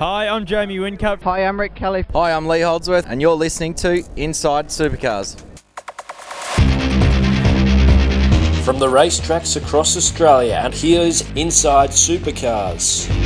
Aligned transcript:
Hi, 0.00 0.28
I'm 0.28 0.46
Jamie 0.46 0.78
Whincup. 0.78 1.20
Hi, 1.24 1.44
I'm 1.44 1.60
Rick 1.60 1.74
Kelly. 1.74 2.06
Hi, 2.14 2.32
I'm 2.32 2.46
Lee 2.46 2.62
Holdsworth, 2.62 3.04
and 3.06 3.20
you're 3.20 3.34
listening 3.34 3.74
to 3.74 4.02
Inside 4.16 4.68
Supercars. 4.68 5.38
From 8.64 8.78
the 8.78 8.86
racetracks 8.86 9.62
across 9.62 9.98
Australia, 9.98 10.58
and 10.64 10.72
here's 10.72 11.30
Inside 11.32 11.90
Supercars. 11.90 13.19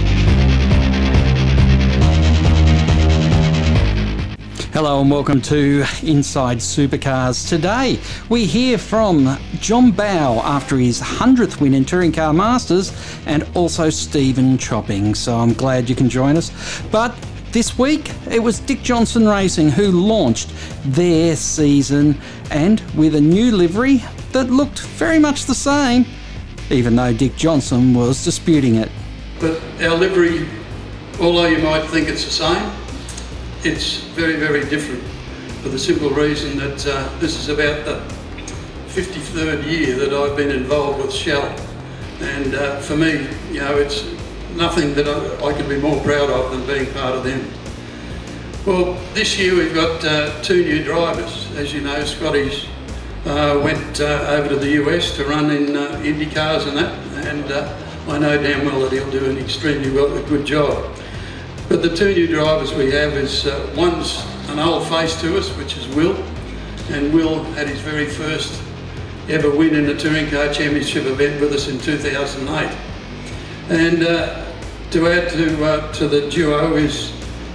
Hello 4.74 5.00
and 5.00 5.08
welcome 5.08 5.40
to 5.42 5.84
Inside 6.02 6.58
Supercars. 6.58 7.48
Today 7.48 8.00
we 8.28 8.44
hear 8.44 8.76
from 8.76 9.38
John 9.60 9.92
Bowe 9.92 10.40
after 10.42 10.76
his 10.78 11.00
100th 11.00 11.60
win 11.60 11.74
in 11.74 11.84
Touring 11.84 12.10
Car 12.10 12.32
Masters 12.32 12.92
and 13.24 13.46
also 13.54 13.88
Stephen 13.88 14.58
Chopping. 14.58 15.14
So 15.14 15.36
I'm 15.36 15.52
glad 15.52 15.88
you 15.88 15.94
can 15.94 16.08
join 16.08 16.36
us. 16.36 16.50
But 16.90 17.14
this 17.52 17.78
week 17.78 18.10
it 18.28 18.40
was 18.40 18.58
Dick 18.58 18.82
Johnson 18.82 19.28
Racing 19.28 19.68
who 19.68 19.92
launched 19.92 20.52
their 20.86 21.36
season 21.36 22.18
and 22.50 22.80
with 22.96 23.14
a 23.14 23.20
new 23.20 23.52
livery 23.52 24.02
that 24.32 24.50
looked 24.50 24.80
very 24.80 25.20
much 25.20 25.44
the 25.44 25.54
same, 25.54 26.04
even 26.70 26.96
though 26.96 27.12
Dick 27.12 27.36
Johnson 27.36 27.94
was 27.94 28.24
disputing 28.24 28.74
it. 28.74 28.90
But 29.38 29.62
our 29.80 29.94
livery, 29.94 30.48
although 31.20 31.46
you 31.46 31.58
might 31.58 31.86
think 31.90 32.08
it's 32.08 32.24
the 32.24 32.32
same, 32.32 32.83
it's 33.64 33.96
very, 34.14 34.36
very 34.36 34.62
different 34.68 35.02
for 35.62 35.70
the 35.70 35.78
simple 35.78 36.10
reason 36.10 36.58
that 36.58 36.86
uh, 36.86 37.18
this 37.18 37.38
is 37.38 37.48
about 37.48 37.84
the 37.86 38.02
53rd 38.88 39.64
year 39.64 39.96
that 39.96 40.12
I've 40.12 40.36
been 40.36 40.50
involved 40.50 41.02
with 41.02 41.12
Shell. 41.12 41.44
And 42.20 42.54
uh, 42.54 42.80
for 42.80 42.94
me, 42.94 43.26
you 43.50 43.60
know, 43.60 43.76
it's 43.76 44.04
nothing 44.54 44.94
that 44.94 45.08
I, 45.08 45.46
I 45.46 45.52
could 45.54 45.68
be 45.68 45.78
more 45.78 45.98
proud 46.02 46.28
of 46.28 46.50
than 46.50 46.66
being 46.66 46.92
part 46.92 47.14
of 47.14 47.24
them. 47.24 47.50
Well, 48.66 48.94
this 49.14 49.38
year 49.38 49.54
we've 49.54 49.74
got 49.74 50.04
uh, 50.04 50.42
two 50.42 50.62
new 50.62 50.84
drivers. 50.84 51.50
As 51.56 51.72
you 51.72 51.80
know, 51.80 52.04
Scotty's 52.04 52.66
uh, 53.24 53.58
went 53.64 54.00
uh, 54.00 54.26
over 54.28 54.50
to 54.50 54.56
the 54.56 54.72
US 54.84 55.16
to 55.16 55.24
run 55.24 55.50
in 55.50 55.74
uh, 55.74 56.02
Indy 56.04 56.26
cars 56.26 56.66
and 56.66 56.76
that, 56.76 56.92
and 57.26 57.50
uh, 57.50 57.74
I 58.08 58.18
know 58.18 58.40
damn 58.40 58.66
well 58.66 58.80
that 58.80 58.92
he'll 58.92 59.10
do 59.10 59.24
an 59.24 59.38
extremely 59.38 59.90
well, 59.90 60.14
a 60.14 60.22
good 60.28 60.44
job. 60.44 60.93
But 61.68 61.80
the 61.80 61.96
two 61.96 62.14
new 62.14 62.26
drivers 62.26 62.74
we 62.74 62.90
have 62.90 63.14
is 63.14 63.46
uh, 63.46 63.72
one's 63.74 64.22
an 64.48 64.58
old 64.58 64.86
face 64.86 65.18
to 65.22 65.38
us, 65.38 65.48
which 65.56 65.78
is 65.78 65.88
Will, 65.96 66.14
and 66.90 67.12
Will 67.12 67.42
had 67.54 67.68
his 67.68 67.80
very 67.80 68.06
first 68.06 68.62
ever 69.30 69.50
win 69.50 69.74
in 69.74 69.86
the 69.86 69.96
Touring 69.96 70.28
Car 70.28 70.52
Championship 70.52 71.06
event 71.06 71.40
with 71.40 71.52
us 71.54 71.68
in 71.68 71.78
2008. 71.78 72.76
And 73.70 74.02
uh, 74.02 74.44
to 74.90 75.06
add 75.08 75.30
to 75.30 75.64
uh, 75.64 75.92
to 75.94 76.06
the 76.06 76.28
duo 76.28 76.76
is 76.76 77.12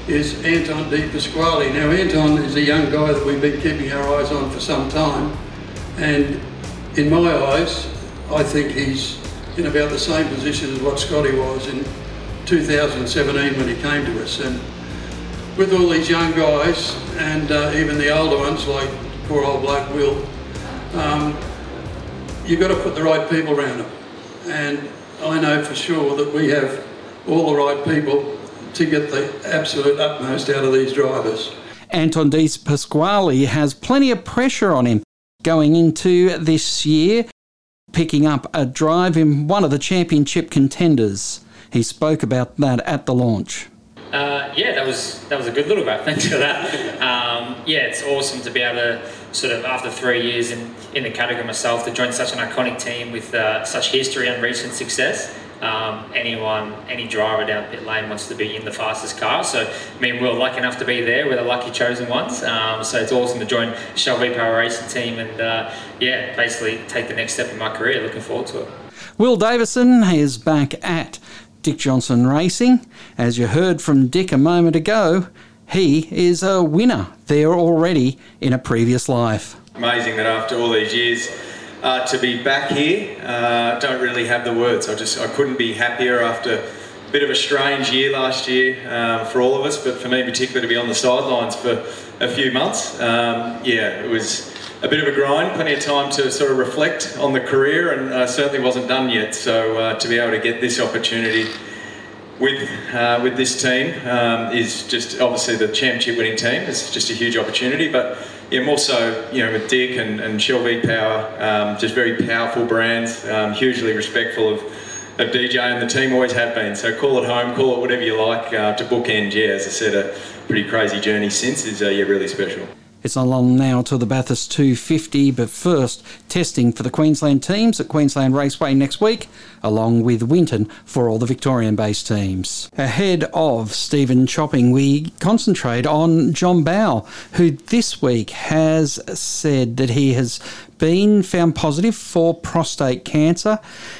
is 0.07 0.44
Anton 0.44 0.89
Di 0.89 1.07
Pasquale. 1.09 1.71
Now 1.71 1.91
Anton 1.91 2.39
is 2.39 2.55
a 2.55 2.61
young 2.61 2.89
guy 2.89 3.13
that 3.13 3.23
we've 3.23 3.39
been 3.39 3.61
keeping 3.61 3.91
our 3.91 4.16
eyes 4.16 4.31
on 4.31 4.49
for 4.49 4.59
some 4.59 4.89
time, 4.89 5.38
and 5.97 6.41
in 6.97 7.11
my 7.11 7.31
eyes, 7.31 7.85
I 8.31 8.41
think 8.41 8.72
he's 8.72 9.19
in 9.55 9.67
about 9.67 9.91
the 9.91 10.00
same 10.00 10.28
position 10.29 10.73
as 10.73 10.81
what 10.81 11.00
Scotty 11.00 11.38
was 11.38 11.67
in 11.67 11.85
2017 12.49 13.59
when 13.59 13.67
he 13.67 13.79
came 13.79 14.03
to 14.05 14.23
us. 14.23 14.39
And 14.39 14.59
with 15.55 15.71
all 15.71 15.87
these 15.87 16.09
young 16.09 16.31
guys 16.31 16.99
and 17.17 17.51
uh, 17.51 17.71
even 17.75 17.99
the 17.99 18.09
older 18.09 18.37
ones 18.37 18.67
like 18.67 18.89
poor 19.27 19.43
old 19.45 19.61
Black 19.61 19.87
Will, 19.93 20.25
um, 20.95 21.37
you've 22.47 22.59
got 22.59 22.69
to 22.69 22.81
put 22.81 22.95
the 22.95 23.03
right 23.03 23.29
people 23.29 23.59
around 23.59 23.77
them. 23.77 23.91
And 24.47 24.89
I 25.21 25.39
know 25.39 25.63
for 25.63 25.75
sure 25.75 26.15
that 26.17 26.33
we 26.33 26.49
have 26.49 26.83
all 27.27 27.51
the 27.51 27.55
right 27.55 27.83
people 27.85 28.35
to 28.73 28.85
get 28.85 29.11
the 29.11 29.31
absolute 29.45 29.99
utmost 29.99 30.49
out 30.49 30.66
of 30.66 30.73
these 30.73 30.91
drivers. 30.91 31.53
Anton 31.91 32.31
Di 32.31 32.47
Pasquale 32.66 33.45
has 33.45 33.75
plenty 33.75 34.09
of 34.09 34.25
pressure 34.25 34.71
on 34.71 34.87
him 34.87 35.03
going 35.43 35.75
into 35.75 36.35
this 36.39 36.83
year, 36.83 37.25
picking 37.91 38.25
up 38.25 38.49
a 38.55 38.66
drive 38.66 39.17
in 39.17 39.47
one 39.47 39.63
of 39.63 39.69
the 39.69 39.79
championship 39.79 40.49
contenders. 40.49 41.41
He 41.72 41.84
spoke 41.84 42.24
about 42.24 42.57
that 42.57 42.80
at 42.81 43.06
the 43.06 43.13
launch. 43.13 43.68
Uh, 44.12 44.52
yeah, 44.56 44.74
that 44.74 44.88
was 44.88 45.24
that 45.28 45.38
was 45.38 45.47
a 45.47 45.52
good 45.52 45.68
little 45.68 45.85
wrap. 45.85 46.02
Thanks 46.06 46.28
for 46.28 46.38
that. 46.38 47.00
Um, 47.00 47.56
yeah, 47.68 47.81
it's 47.81 48.02
awesome 48.03 48.41
to 48.41 48.50
be 48.50 48.62
able 48.62 48.80
to 48.80 49.12
sort 49.31 49.53
of 49.53 49.66
after 49.66 49.91
three 49.91 50.31
years 50.31 50.50
in, 50.50 50.74
in 50.96 51.03
the 51.03 51.12
category 51.12 51.46
myself 51.46 51.85
to 51.85 51.91
join 51.91 52.12
such 52.12 52.34
an 52.34 52.40
iconic 52.40 52.81
team 52.81 53.12
with 53.12 53.34
uh, 53.35 53.63
such 53.63 53.91
history 53.91 54.28
and 54.28 54.41
recent 54.41 54.74
success. 54.74 55.38
Um, 55.62 56.09
anyone, 56.16 56.74
any 56.88 57.06
driver 57.06 57.46
down 57.46 57.69
pit 57.69 57.84
lane 57.84 58.08
wants 58.08 58.29
to 58.29 58.35
be 58.35 58.56
in 58.56 58.63
the 58.63 58.72
fastest 58.72 59.18
car. 59.18 59.44
So, 59.44 59.69
I 59.69 60.00
mean, 60.00 60.22
we're 60.24 60.31
lucky 60.31 60.58
enough 60.58 60.78
to 60.79 60.85
be 60.85 61.02
there. 61.02 61.25
We're 61.25 61.35
the 61.35 61.41
lucky 61.41 61.69
chosen 61.69 62.08
ones. 62.08 62.41
Um, 62.44 62.81
so 62.84 62.97
it's 62.97 63.12
awesome 63.12 63.40
to 63.40 63.46
join 63.46 63.75
Shell 63.96 64.19
V 64.19 64.34
Power 64.35 64.58
Racing 64.58 64.88
team 64.88 65.19
and 65.19 65.41
uh, 65.41 65.74
yeah, 66.00 66.34
basically 66.38 66.79
take 66.88 67.09
the 67.09 67.13
next 67.13 67.34
step 67.34 67.52
in 67.52 67.58
my 67.58 67.75
career. 67.75 68.02
Looking 68.02 68.22
forward 68.22 68.47
to 68.47 68.62
it. 68.62 68.69
Will 69.18 69.35
Davison 69.35 70.02
is 70.03 70.38
back 70.38 70.74
at 70.81 71.19
Dick 71.62 71.78
Johnson 71.78 72.25
Racing. 72.25 72.86
As 73.18 73.38
you 73.38 73.47
heard 73.47 73.81
from 73.81 74.08
Dick 74.08 74.31
a 74.31 74.38
moment 74.38 74.75
ago, 74.75 75.28
he 75.70 76.08
is 76.12 76.42
a 76.42 76.64
winner 76.64 77.08
there 77.28 77.53
already 77.53 78.18
in 78.40 78.53
a 78.53 78.58
previous 78.58 79.09
life. 79.09 79.56
Amazing 79.75 80.18
that 80.18 80.25
after 80.25 80.56
all 80.56 80.72
these 80.72 80.94
years, 80.94 81.30
uh, 81.84 82.06
to 82.08 82.18
be 82.18 82.42
back 82.44 82.72
here, 82.72 83.18
uh, 83.24 83.80
don't 83.80 84.02
really 84.02 84.25
have 84.25 84.44
the 84.44 84.53
words. 84.53 84.90
I 84.90 84.96
just 84.96 85.20
I 85.20 85.28
couldn't 85.28 85.58
be 85.58 85.74
happier 85.74 86.22
after 86.22 86.56
a 86.56 87.12
bit 87.12 87.24
of 87.24 87.30
a 87.30 87.36
strange 87.36 87.91
year 87.91 88.12
last 88.12 88.47
year 88.47 88.78
um, 88.90 89.26
for 89.28 89.41
all 89.41 89.59
of 89.59 89.66
us, 89.66 89.84
but 89.84 89.96
for 89.96 90.08
me 90.08 90.24
particularly 90.24 90.68
to 90.68 90.68
be 90.68 90.78
on 90.78 90.88
the 90.88 90.96
sidelines 90.96 91.56
for 91.56 91.86
a 92.20 92.28
few 92.28 92.52
months. 92.52 93.00
Um, 93.00 93.59
yeah, 93.64 94.03
it 94.03 94.09
was 94.09 94.48
a 94.81 94.88
bit 94.88 95.06
of 95.06 95.13
a 95.13 95.16
grind, 95.16 95.53
plenty 95.56 95.73
of 95.73 95.81
time 95.81 96.09
to 96.12 96.31
sort 96.31 96.51
of 96.51 96.57
reflect 96.57 97.17
on 97.19 97.34
the 97.34 97.40
career, 97.40 97.91
and 97.91 98.13
uh, 98.13 98.25
certainly 98.25 98.63
wasn't 98.63 98.88
done 98.88 99.09
yet. 99.09 99.35
So 99.35 99.78
uh, 99.78 100.00
to 100.00 100.07
be 100.07 100.17
able 100.17 100.31
to 100.31 100.40
get 100.40 100.62
this 100.62 100.79
opportunity 100.79 101.47
with 102.40 102.69
uh, 102.94 103.19
with 103.22 103.35
this 103.35 103.62
team 103.62 103.94
um, 104.07 104.53
is 104.53 104.88
just 104.88 105.19
obviously 105.19 105.57
the 105.57 105.67
championship 105.67 106.17
winning 106.17 106.38
team 106.38 106.62
is 106.62 106.91
just 106.91 107.09
a 107.09 107.13
huge 107.13 107.35
opportunity, 107.35 107.91
but 107.91 108.17
yeah, 108.51 108.63
more 108.63 108.78
so 108.78 109.29
you 109.34 109.45
know 109.45 109.51
with 109.51 109.69
Dick 109.69 109.97
and, 109.97 110.22
and 110.22 110.41
Shell 110.41 110.63
V 110.63 110.81
Power, 110.81 111.28
um, 111.40 111.78
just 111.78 111.94
very 111.94 112.25
powerful 112.25 112.66
brands, 112.66 113.28
um, 113.28 113.53
hugely 113.53 113.94
respectful 113.94 114.53
of. 114.53 114.63
Of 115.19 115.31
DJ 115.31 115.59
and 115.59 115.81
the 115.81 115.94
team 115.94 116.13
always 116.13 116.31
have 116.31 116.56
been. 116.56 116.78
So 116.78 116.97
call 116.97 117.22
it 117.22 117.25
home, 117.25 117.53
call 117.53 117.75
it 117.75 117.81
whatever 117.81 118.01
you 118.01 118.17
like. 118.17 118.53
Uh, 118.53 118.73
to 118.75 118.85
bookend, 118.85 119.34
yeah, 119.34 119.47
as 119.47 119.67
I 119.67 119.69
said, 119.69 119.94
a 119.94 120.17
pretty 120.47 120.69
crazy 120.69 121.01
journey 121.01 121.29
since 121.29 121.66
is 121.66 121.81
uh, 121.81 121.90
yeah 121.90 122.06
really 122.06 122.29
special. 122.29 122.66
It's 123.01 123.15
not 123.15 123.27
long 123.27 123.55
now 123.55 123.81
to 123.83 123.97
the 123.97 124.05
Bathurst 124.05 124.51
250, 124.51 125.31
but 125.31 125.49
first, 125.49 126.03
testing 126.27 126.73
for 126.73 126.83
the 126.83 126.89
Queensland 126.89 127.41
teams 127.41 127.79
at 127.79 127.87
Queensland 127.87 128.35
Raceway 128.35 128.73
next 128.73 128.99
week, 128.99 129.29
along 129.63 130.03
with 130.03 130.21
Winton 130.21 130.65
for 130.83 131.07
all 131.07 131.17
the 131.17 131.25
Victorian 131.25 131.77
based 131.77 132.07
teams. 132.07 132.69
Ahead 132.77 133.23
of 133.33 133.73
Stephen 133.73 134.27
Chopping, 134.27 134.71
we 134.71 135.11
concentrate 135.22 135.87
on 135.87 136.34
John 136.34 136.66
Bowe, 136.66 137.07
who 137.34 137.51
this 137.51 138.01
week 138.01 138.31
has 138.31 138.99
said 139.17 139.78
that 139.78 139.91
he 139.91 140.13
has 140.13 140.41
been 140.78 141.23
found 141.23 141.55
positive 141.55 141.95
for 141.95 142.34
prostate 142.34 143.05
cancer, 143.05 143.59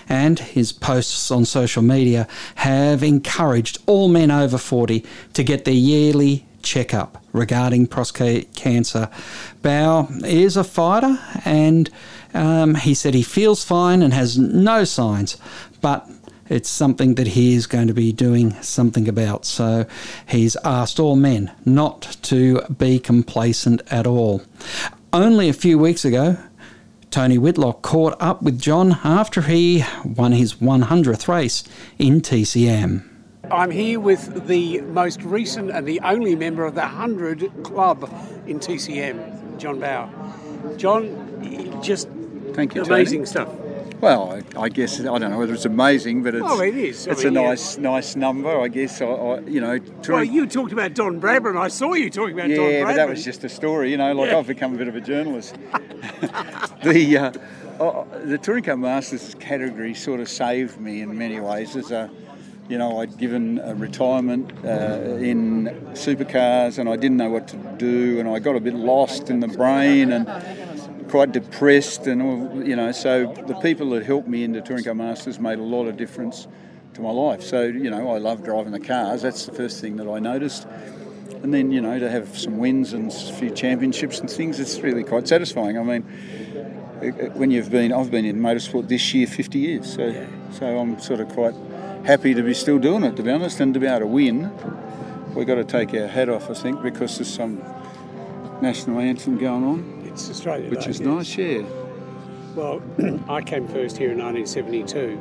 and 0.10 0.40
his 0.40 0.74
posts 0.74 1.32
on 1.32 1.46
social 1.46 1.82
media 1.82 2.28
have 2.56 3.02
encouraged 3.02 3.78
all 3.86 4.10
men 4.10 4.30
over 4.30 4.58
40 4.58 5.06
to 5.34 5.44
get 5.44 5.64
their 5.64 5.74
yearly 5.74 6.46
checkup 6.62 7.24
regarding 7.34 7.88
prostate 7.88 8.54
cancer. 8.56 9.10
Bowe 9.62 10.08
is 10.24 10.58
a 10.58 10.64
fighter, 10.64 11.20
and 11.46 11.90
um, 12.34 12.76
he 12.76 12.94
said 12.94 13.14
he 13.14 13.24
feels 13.24 13.64
fine 13.64 14.02
and 14.02 14.14
has 14.14 14.38
no 14.38 14.84
signs, 14.84 15.38
but 15.82 16.10
it's 16.50 16.70
something 16.70 17.16
that 17.16 17.28
he 17.28 17.54
is 17.54 17.68
going 17.68 17.88
to 17.88 17.94
be 17.94 18.12
doing 18.12 18.54
something 18.62 19.08
about. 19.08 19.46
So 19.46 19.86
he's 20.28 20.58
asked 20.66 21.00
all 21.00 21.16
men 21.16 21.52
not 21.66 22.18
to 22.24 22.62
be 22.78 23.00
complacent 23.00 23.82
at 23.92 24.08
all. 24.08 24.42
Only 25.14 25.50
a 25.50 25.54
few 25.54 25.78
weeks 25.78 26.04
ago, 26.04 26.38
Tony 27.12 27.38
Whitlock 27.38 27.82
caught 27.82 28.16
up 28.20 28.42
with 28.44 28.62
John 28.62 29.00
after 29.04 29.42
he 29.42 29.84
won 30.06 30.32
his 30.32 30.56
100th 30.56 31.28
race 31.28 31.64
in 31.98 32.22
TCM. 32.22 33.09
I'm 33.52 33.72
here 33.72 34.00
with 34.00 34.48
the 34.48 34.82
most 34.82 35.22
recent 35.24 35.72
and 35.72 35.88
the 35.88 36.00
only 36.02 36.36
member 36.36 36.66
of 36.66 36.76
the 36.76 36.82
100 36.82 37.64
Club 37.64 38.04
in 38.48 38.60
TCM, 38.60 39.58
John 39.58 39.80
Bowe. 39.80 40.10
John, 40.78 41.82
just 41.82 42.08
Thank 42.54 42.76
you, 42.76 42.84
amazing 42.84 43.20
Tony. 43.20 43.26
stuff. 43.26 43.50
Well, 44.02 44.32
I, 44.56 44.62
I 44.62 44.70
guess 44.70 45.00
I 45.02 45.04
don't 45.04 45.22
know 45.32 45.38
whether 45.38 45.54
it's 45.54 45.66
amazing, 45.66 46.24
but 46.24 46.34
it's 46.34 46.46
Oh, 46.48 46.62
it 46.62 46.76
is. 46.76 47.06
I 47.08 47.12
it's 47.12 47.24
mean, 47.26 47.36
a 47.36 47.42
yeah. 47.42 47.48
nice 47.50 47.78
nice 47.78 48.16
number, 48.16 48.58
I 48.62 48.70
guess. 48.70 49.02
I, 49.02 49.06
I 49.08 49.40
you 49.42 49.60
know, 49.60 49.78
Well, 50.08 50.24
you 50.24 50.46
talked 50.48 50.72
about 50.72 50.94
Don 50.94 51.20
Bradman. 51.20 51.58
I 51.60 51.68
saw 51.68 51.94
you 51.94 52.10
talking 52.10 52.34
about 52.40 52.48
Don 52.50 52.58
yeah, 52.72 52.82
Bradman. 52.84 52.86
but 52.86 52.96
that 52.96 53.10
was 53.10 53.26
just 53.26 53.44
a 53.44 53.50
story. 53.50 53.92
You 53.92 53.98
know, 53.98 54.14
like 54.14 54.32
Yeah. 54.32 54.38
I've 54.38 54.48
become 54.48 54.74
a 54.74 54.78
bit 54.78 54.88
of 54.88 54.96
a 54.96 55.02
journalist. 55.02 55.56
the 56.84 57.18
uh, 57.80 57.84
uh, 57.84 58.06
the 58.24 58.38
touring 58.38 58.64
car 58.64 58.78
masters 58.78 59.36
category 59.40 59.94
sort 59.94 60.20
of 60.22 60.30
saved 60.30 60.80
me 60.80 61.02
in 61.02 61.18
many 61.18 61.40
ways. 61.42 61.76
As 61.76 61.92
a 61.92 62.10
you 62.70 62.78
know, 62.78 63.00
I'd 63.00 63.18
given 63.18 63.58
a 63.58 63.74
retirement 63.74 64.54
uh, 64.64 65.18
in 65.20 65.66
supercars, 65.94 66.78
and 66.78 66.88
I 66.88 66.96
didn't 66.96 67.18
know 67.18 67.32
what 67.32 67.48
to 67.50 67.58
do, 67.78 68.20
and 68.20 68.30
I 68.30 68.38
got 68.38 68.56
a 68.56 68.60
bit 68.60 68.76
lost 68.76 69.32
in 69.32 69.40
the 69.40 69.48
brain 69.48 70.12
and 70.12 71.10
quite 71.10 71.32
depressed, 71.32 72.06
and 72.06 72.22
all, 72.22 72.64
you 72.64 72.76
know. 72.76 72.92
So 72.92 73.34
the 73.48 73.56
people 73.56 73.90
that 73.92 74.06
helped 74.06 74.28
me 74.28 74.44
into 74.44 74.62
touring 74.62 74.84
car 74.84 74.94
masters 74.94 75.40
made 75.40 75.58
a 75.58 75.64
lot 75.64 75.88
of 75.88 75.98
difference 75.98 76.48
to 76.94 77.02
my 77.02 77.10
life. 77.10 77.42
So 77.42 77.64
you 77.64 77.90
know, 77.90 78.12
I 78.12 78.20
love 78.20 78.44
driving 78.44 78.72
the 78.72 78.80
cars. 78.80 79.24
That's 79.24 79.48
the 79.48 79.54
first 79.54 79.82
thing 79.82 79.98
that 79.98 80.08
I 80.08 80.20
noticed 80.20 80.68
and 81.42 81.54
then 81.54 81.72
you 81.72 81.80
know 81.80 81.98
to 81.98 82.10
have 82.10 82.38
some 82.38 82.58
wins 82.58 82.92
and 82.92 83.12
a 83.12 83.34
few 83.34 83.50
championships 83.50 84.20
and 84.20 84.30
things 84.30 84.60
it's 84.60 84.78
really 84.80 85.06
quite 85.06 85.26
satisfying 85.26 85.78
i 85.78 85.84
mean 85.84 86.02
when 87.36 87.50
you've 87.50 87.72
been 87.72 87.94
i've 87.94 88.12
been 88.12 88.26
in 88.26 88.38
motorsport 88.38 88.90
this 88.90 89.14
year 89.14 89.26
50 89.26 89.58
years 89.58 89.94
so 89.94 90.28
so 90.52 90.78
i'm 90.78 91.00
sort 91.00 91.22
of 91.22 91.30
quite 91.30 91.56
happy 92.06 92.34
to 92.34 92.42
be 92.42 92.54
still 92.54 92.80
doing 92.80 93.04
it 93.04 93.16
to 93.16 93.24
be 93.24 93.32
honest 93.32 93.60
and 93.60 93.74
to 93.74 93.80
be 93.80 93.86
able 93.88 94.00
to 94.00 94.08
win 94.08 94.52
we've 95.36 95.48
got 95.48 95.56
to 95.56 95.64
take 95.64 95.94
our 95.94 96.08
hat 96.08 96.30
off 96.30 96.50
i 96.50 96.54
think 96.54 96.82
because 96.82 97.18
there's 97.18 97.32
some 97.34 97.62
national 98.62 99.00
anthem 99.00 99.38
going 99.38 99.64
on 99.64 100.04
It's 100.06 100.30
Australia 100.30 100.70
which 100.70 100.86
Day, 100.86 100.90
is 100.92 101.00
yes. 101.00 101.08
nice 101.08 101.38
yeah 101.38 101.62
Well, 102.56 102.82
I 103.30 103.42
came 103.42 103.68
first 103.68 103.98
here 103.98 104.12
in 104.12 104.18
1972. 104.18 105.20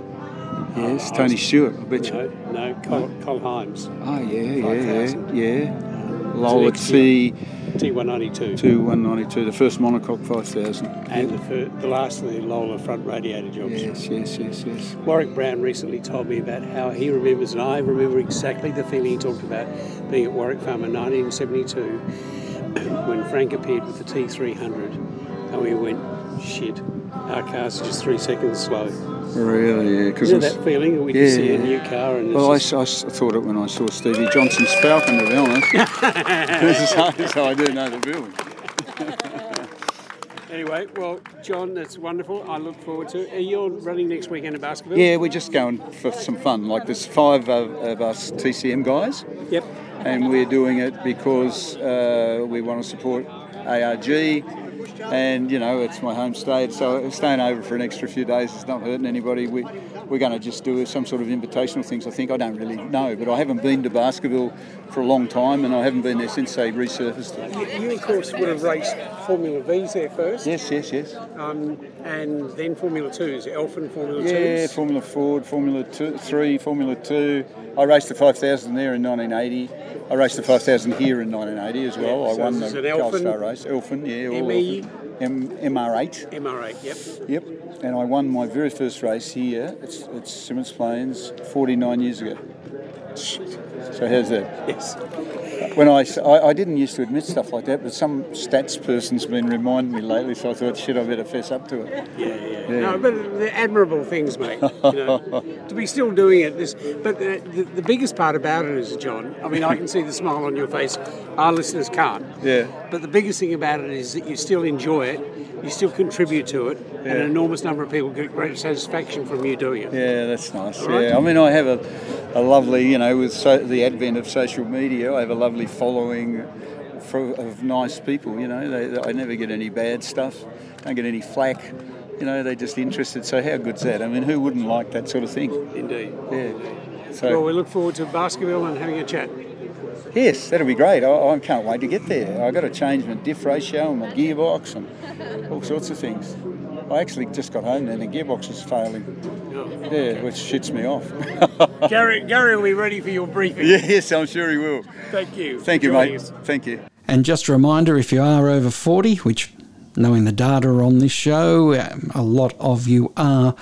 yes 0.76 1.10
uh, 1.10 1.14
I 1.14 1.16
tony 1.16 1.34
was- 1.34 1.42
stewart 1.42 1.75
i 1.78 1.82
bet 1.84 2.06
you 2.06 2.12
No, 2.12 2.52
no, 2.52 2.75
Col, 2.84 3.10
Col 3.22 3.40
Himes. 3.40 3.88
oh 4.06 4.20
yeah 4.20 4.42
yeah 4.42 4.62
5000. 4.62 5.36
yeah 5.36 5.44
yeah 5.44 6.28
It's 6.28 6.36
Lola 6.36 6.66
an 6.69 6.72
T 6.74 7.34
T192. 7.78 8.58
two 8.58 8.80
one 8.82 9.02
ninety 9.02 9.25
two 9.26 9.44
the 9.44 9.52
first 9.52 9.78
monocoque 9.80 10.25
five 10.26 10.46
thousand 10.48 10.86
And 11.10 11.30
the, 11.30 11.38
fir- 11.38 11.70
the 11.80 11.86
last 11.88 12.22
of 12.22 12.32
the 12.32 12.40
Lola 12.40 12.78
front 12.78 13.06
radiator 13.06 13.50
jobs. 13.50 13.72
yes 13.82 14.06
yes 14.08 14.38
yes 14.38 14.64
yes 14.66 14.94
Warwick 15.06 15.34
Brown 15.34 15.62
recently 15.62 16.00
told 16.00 16.26
me 16.28 16.38
about 16.38 16.64
how 16.64 16.90
he 16.90 17.10
remembers, 17.10 17.52
and 17.52 17.62
I 17.62 17.78
remember 17.78 18.19
exactly 18.19 18.70
the 18.70 18.84
feeling 18.84 19.12
he 19.12 19.16
talked 19.19 19.42
about 19.42 19.66
being 20.10 20.25
at 20.26 20.32
Warwick 20.32 20.60
Farm 20.60 20.84
in 20.84 20.92
1972 20.92 21.98
when 23.08 23.25
Frank 23.28 23.52
appeared 23.52 23.84
with 23.86 23.98
the 23.98 24.04
T300, 24.04 25.52
and 25.52 25.60
we 25.62 25.74
went, 25.74 25.98
shit, 26.42 26.81
our 27.12 27.42
cars 27.42 27.81
are 27.81 27.84
just 27.84 28.02
three 28.02 28.19
seconds 28.19 28.58
slow. 28.60 28.86
Really, 29.34 29.96
yeah. 29.96 30.10
Because 30.10 30.30
You 30.30 30.38
know 30.38 30.48
that 30.48 30.64
feeling 30.64 31.04
when 31.04 31.14
you 31.14 31.28
see 31.28 31.54
a 31.54 31.58
new 31.58 31.80
car 31.80 32.16
and 32.16 32.34
well, 32.34 32.52
I, 32.52 32.58
just- 32.58 33.06
I 33.06 33.08
thought 33.08 33.34
it 33.34 33.40
when 33.40 33.56
I 33.56 33.66
saw 33.66 33.86
Stevie 33.88 34.28
Johnson's 34.32 34.72
Falcon, 34.75 35.19
to 35.19 35.28
be 35.28 35.36
honest. 35.36 35.70
so, 37.19 37.26
so 37.26 37.44
I 37.44 37.54
do 37.54 37.72
know 37.72 37.88
the 37.88 38.00
feeling. 38.00 38.34
Anyway, 40.50 40.86
well, 40.96 41.20
John, 41.42 41.75
that's 41.75 41.98
wonderful. 41.98 42.42
I 42.50 42.56
look 42.56 42.75
forward 42.82 43.10
to 43.10 43.19
it. 43.19 43.34
Are 43.34 43.38
you 43.38 43.69
running 43.69 44.08
next 44.08 44.30
weekend 44.30 44.54
in 44.54 44.60
Baskerville? 44.62 44.96
Yeah, 44.98 45.16
we're 45.16 45.28
just 45.28 45.52
going 45.52 45.78
for 45.92 46.10
some 46.10 46.38
fun. 46.38 46.69
Like 46.69 46.86
there's 46.86 47.04
five 47.04 47.50
of, 47.50 47.70
of 47.74 48.00
us 48.00 48.31
TCM 48.31 48.82
guys. 48.82 49.26
Yep. 49.50 49.62
And 50.06 50.31
we're 50.31 50.46
doing 50.46 50.78
it 50.78 51.04
because 51.04 51.76
uh, 51.76 52.46
we 52.48 52.62
want 52.62 52.82
to 52.82 52.88
support 52.88 53.26
ARG. 53.26 54.42
And 55.00 55.50
you 55.50 55.58
know, 55.58 55.80
it's 55.80 56.02
my 56.02 56.14
home 56.14 56.34
state, 56.34 56.72
so 56.72 57.08
staying 57.10 57.40
over 57.40 57.62
for 57.62 57.74
an 57.74 57.82
extra 57.82 58.08
few 58.08 58.24
days 58.24 58.54
is 58.54 58.66
not 58.66 58.80
hurting 58.82 59.06
anybody. 59.06 59.46
We, 59.46 59.64
we're 60.06 60.18
going 60.18 60.32
to 60.32 60.38
just 60.38 60.64
do 60.64 60.84
some 60.86 61.06
sort 61.06 61.22
of 61.22 61.28
invitational 61.28 61.84
things. 61.84 62.06
I 62.06 62.10
think 62.10 62.30
I 62.30 62.36
don't 62.36 62.56
really 62.56 62.76
know, 62.76 63.14
but 63.16 63.28
I 63.28 63.36
haven't 63.36 63.62
been 63.62 63.82
to 63.84 63.90
Baskerville 63.90 64.52
for 64.90 65.00
a 65.00 65.06
long 65.06 65.28
time, 65.28 65.64
and 65.64 65.74
I 65.74 65.82
haven't 65.82 66.02
been 66.02 66.18
there 66.18 66.28
since 66.28 66.54
they 66.54 66.72
resurfaced 66.72 67.38
it. 67.38 67.80
You, 67.80 67.88
you, 67.88 67.94
of 67.94 68.02
course, 68.02 68.32
would 68.32 68.48
have 68.48 68.62
raced 68.62 68.96
Formula 69.26 69.60
V's 69.62 69.92
there 69.92 70.10
first. 70.10 70.46
Yes, 70.46 70.70
yes, 70.70 70.92
yes. 70.92 71.14
Um, 71.36 71.78
and 72.04 72.50
then 72.52 72.74
Formula 72.74 73.10
2s, 73.10 73.46
Elfin 73.46 73.88
Formula 73.90 74.22
Yeah, 74.22 74.66
2s. 74.66 74.74
Formula 74.74 75.00
Ford, 75.02 75.44
Formula 75.44 75.84
two, 75.84 76.16
3, 76.16 76.58
Formula 76.58 76.94
2. 76.96 77.44
I 77.76 77.82
raced 77.84 78.08
the 78.08 78.14
5000 78.14 78.74
there 78.74 78.94
in 78.94 79.02
1980. 79.02 79.68
I 80.10 80.14
raced 80.14 80.37
the 80.37 80.43
5000 80.43 80.94
here 80.94 81.20
in 81.20 81.31
1980 81.31 81.84
as 81.87 81.99
well. 81.99 82.25
Yeah, 82.25 82.31
I 82.31 82.34
so 82.34 82.43
won 82.43 82.52
the 82.55 82.60
this 82.60 82.69
is 82.70 82.75
an 82.76 82.99
Gold 82.99 83.14
Star 83.16 83.38
race. 83.38 83.66
Elfin, 83.66 84.06
yeah. 84.06 84.28
all 84.28 84.46
ME? 84.46 84.81
Elfin. 84.81 85.08
M- 85.20 85.49
MR8. 85.49 86.31
MR8, 86.32 86.84
yep. 86.84 87.28
Yep. 87.28 87.82
And 87.82 87.96
I 87.96 88.05
won 88.05 88.28
my 88.28 88.46
very 88.46 88.70
first 88.70 89.02
race 89.02 89.32
here. 89.32 89.76
It's, 89.82 90.02
it's 90.12 90.31
Symmons 90.32 90.75
Plains 90.75 91.32
49 91.52 92.00
years 92.00 92.20
ago. 92.22 92.38
So 93.14 94.08
how's 94.08 94.31
that? 94.31 94.69
Yes. 94.69 94.94
When 95.75 95.88
I 95.88 96.05
I 96.25 96.53
didn't 96.53 96.76
used 96.76 96.97
to 96.97 97.03
admit 97.03 97.25
stuff 97.25 97.53
like 97.53 97.65
that, 97.67 97.82
but 97.82 97.93
some 97.94 98.25
stats 98.25 98.82
person's 98.82 99.26
been 99.26 99.47
reminding 99.47 99.93
me 99.93 100.00
lately, 100.00 100.35
so 100.35 100.50
I 100.50 100.55
thought, 100.55 100.76
shit, 100.76 100.97
I 100.97 101.05
better 101.05 101.25
fess 101.25 101.50
up 101.50 101.69
to 101.69 101.82
it. 101.82 102.09
Yeah, 102.17 102.26
yeah. 102.26 102.59
Yeah. 102.69 102.81
No, 102.81 102.99
but 102.99 103.38
they're 103.38 103.55
admirable 103.55 104.05
things, 104.05 104.38
mate. 104.38 104.61
You 104.61 104.93
know, 104.93 105.43
to 105.69 105.75
be 105.75 105.87
still 105.87 106.11
doing 106.11 106.41
it. 106.41 106.59
This, 106.59 106.75
but 106.75 107.19
the, 107.19 107.43
the, 107.53 107.62
the 107.62 107.82
biggest 107.82 108.15
part 108.15 108.37
about 108.37 108.67
it 108.67 108.76
is, 108.76 108.94
John. 108.97 109.35
I 109.43 109.49
mean, 109.49 109.65
I 109.65 109.75
can 109.81 109.88
see 109.88 110.03
the 110.03 110.12
smile 110.12 110.44
on 110.44 110.55
your 110.55 110.69
face. 110.69 110.99
Our 111.37 111.53
listeners 111.53 111.88
can't. 111.88 112.26
Yeah. 112.43 112.67
But 112.91 113.00
the 113.03 113.09
biggest 113.09 113.41
thing 113.41 113.55
about 113.55 113.81
it 113.81 113.91
is 113.91 114.12
that 114.12 114.26
you 114.26 114.37
still 114.37 114.65
enjoy 114.65 115.06
it. 115.06 115.20
You 115.62 115.70
still 115.70 115.91
contribute 115.91 116.47
to 116.49 116.69
it, 116.69 116.79
and 116.99 117.06
an 117.06 117.23
enormous 117.23 117.65
number 117.65 117.82
of 117.82 117.91
people 117.91 118.11
get 118.11 118.31
great 118.31 118.56
satisfaction 118.56 119.26
from 119.26 119.44
you 119.44 119.56
doing 119.56 119.82
it. 119.82 119.93
Yeah, 119.93 120.26
that's 120.26 120.55
nice. 120.55 120.81
All 120.81 120.88
right. 120.88 121.09
Yeah, 121.09 121.17
I 121.17 121.20
mean, 121.20 121.37
I 121.37 121.50
have 121.50 121.67
a, 121.67 122.31
a 122.35 122.41
lovely, 122.41 122.88
you 122.88 122.97
know, 122.97 123.17
with 123.17 123.32
so, 123.32 123.59
the 123.59 123.85
advent 123.85 124.19
of 124.19 124.29
social 124.29 124.65
media, 124.65 125.12
I 125.12 125.20
have 125.20 125.31
a 125.31 125.35
lovely 125.35 125.57
following 125.66 126.44
for, 127.00 127.32
of 127.34 127.62
nice 127.62 128.00
people. 128.00 128.38
You 128.40 128.49
know, 128.49 128.69
they, 128.69 128.87
they- 128.88 129.02
I 129.08 129.12
never 129.12 129.34
get 129.37 129.50
any 129.50 129.69
bad 129.69 130.02
stuff, 130.05 130.44
don't 130.82 130.94
get 130.94 131.05
any 131.05 131.20
flack. 131.20 131.62
You 132.19 132.25
know, 132.26 132.43
they're 132.43 132.55
just 132.56 132.78
interested. 132.78 133.25
So 133.25 133.40
how 133.43 133.56
good's 133.58 133.82
that? 133.82 134.02
I 134.02 134.08
mean, 134.08 134.25
who 134.25 134.40
wouldn't 134.40 134.66
like 134.66 134.90
that 134.90 135.08
sort 135.08 135.22
of 135.22 135.31
thing? 135.31 135.52
Indeed. 135.75 136.12
Yeah. 136.32 137.12
So 137.12 137.28
Well, 137.31 137.44
we 137.44 137.52
look 137.52 137.69
forward 137.69 137.94
to 137.96 138.06
Baskerville 138.06 138.66
and 138.66 138.76
having 138.76 138.99
a 138.99 139.05
chat. 139.05 139.31
yes, 140.14 140.50
that'll 140.50 140.66
be 140.66 140.75
great. 140.75 141.05
I, 141.05 141.10
I 141.34 141.38
can't 141.38 141.65
wait 141.65 141.81
to 141.82 141.86
get 141.86 142.06
there. 142.06 142.44
I've 142.44 142.53
got 142.55 142.62
to 142.62 142.70
change 142.70 143.05
my 143.06 143.15
diff 143.15 143.44
ratio 143.44 143.93
and 143.93 144.00
my 144.00 144.10
gearbox 144.10 144.74
and 144.74 145.46
all 145.53 145.62
sorts 145.62 145.91
of 145.91 145.98
things. 145.98 146.36
I 146.91 146.98
actually 147.00 147.27
just 147.27 147.53
got 147.53 147.62
home 147.65 147.86
and 147.88 148.03
the 148.03 148.06
gearbox 148.08 148.48
was 148.48 148.62
failing. 148.62 149.05
Yeah, 149.82 150.23
which 150.23 150.35
shits 150.35 150.70
me 150.70 150.85
off. 150.87 151.08
Gary, 151.89 152.25
Gary 152.25 152.56
will 152.56 152.65
be 152.65 152.75
ready 152.75 153.01
for 153.01 153.11
your 153.11 153.27
briefing. 153.27 153.67
yes, 153.67 154.13
I'm 154.13 154.27
sure 154.27 154.51
he 154.51 154.56
will. 154.56 154.82
Thank 155.11 155.37
you. 155.37 155.61
Thank 155.61 155.82
you, 155.82 155.93
mate. 155.93 156.17
us. 156.17 156.32
Thank 156.44 156.67
you. 156.67 156.81
And 157.06 157.25
just 157.25 157.49
a 157.49 157.53
reminder 157.53 157.97
if 157.97 158.13
you 158.13 158.20
are 158.23 158.49
over 158.49 158.70
40, 158.70 159.17
which 159.17 159.53
knowing 159.97 160.25
the 160.25 160.32
data 160.32 160.69
on 160.69 160.99
this 160.99 161.13
show, 161.13 161.73
a 162.15 162.23
lot 162.23 162.55
of 162.61 162.87
you 162.87 163.13
are, 163.17 163.55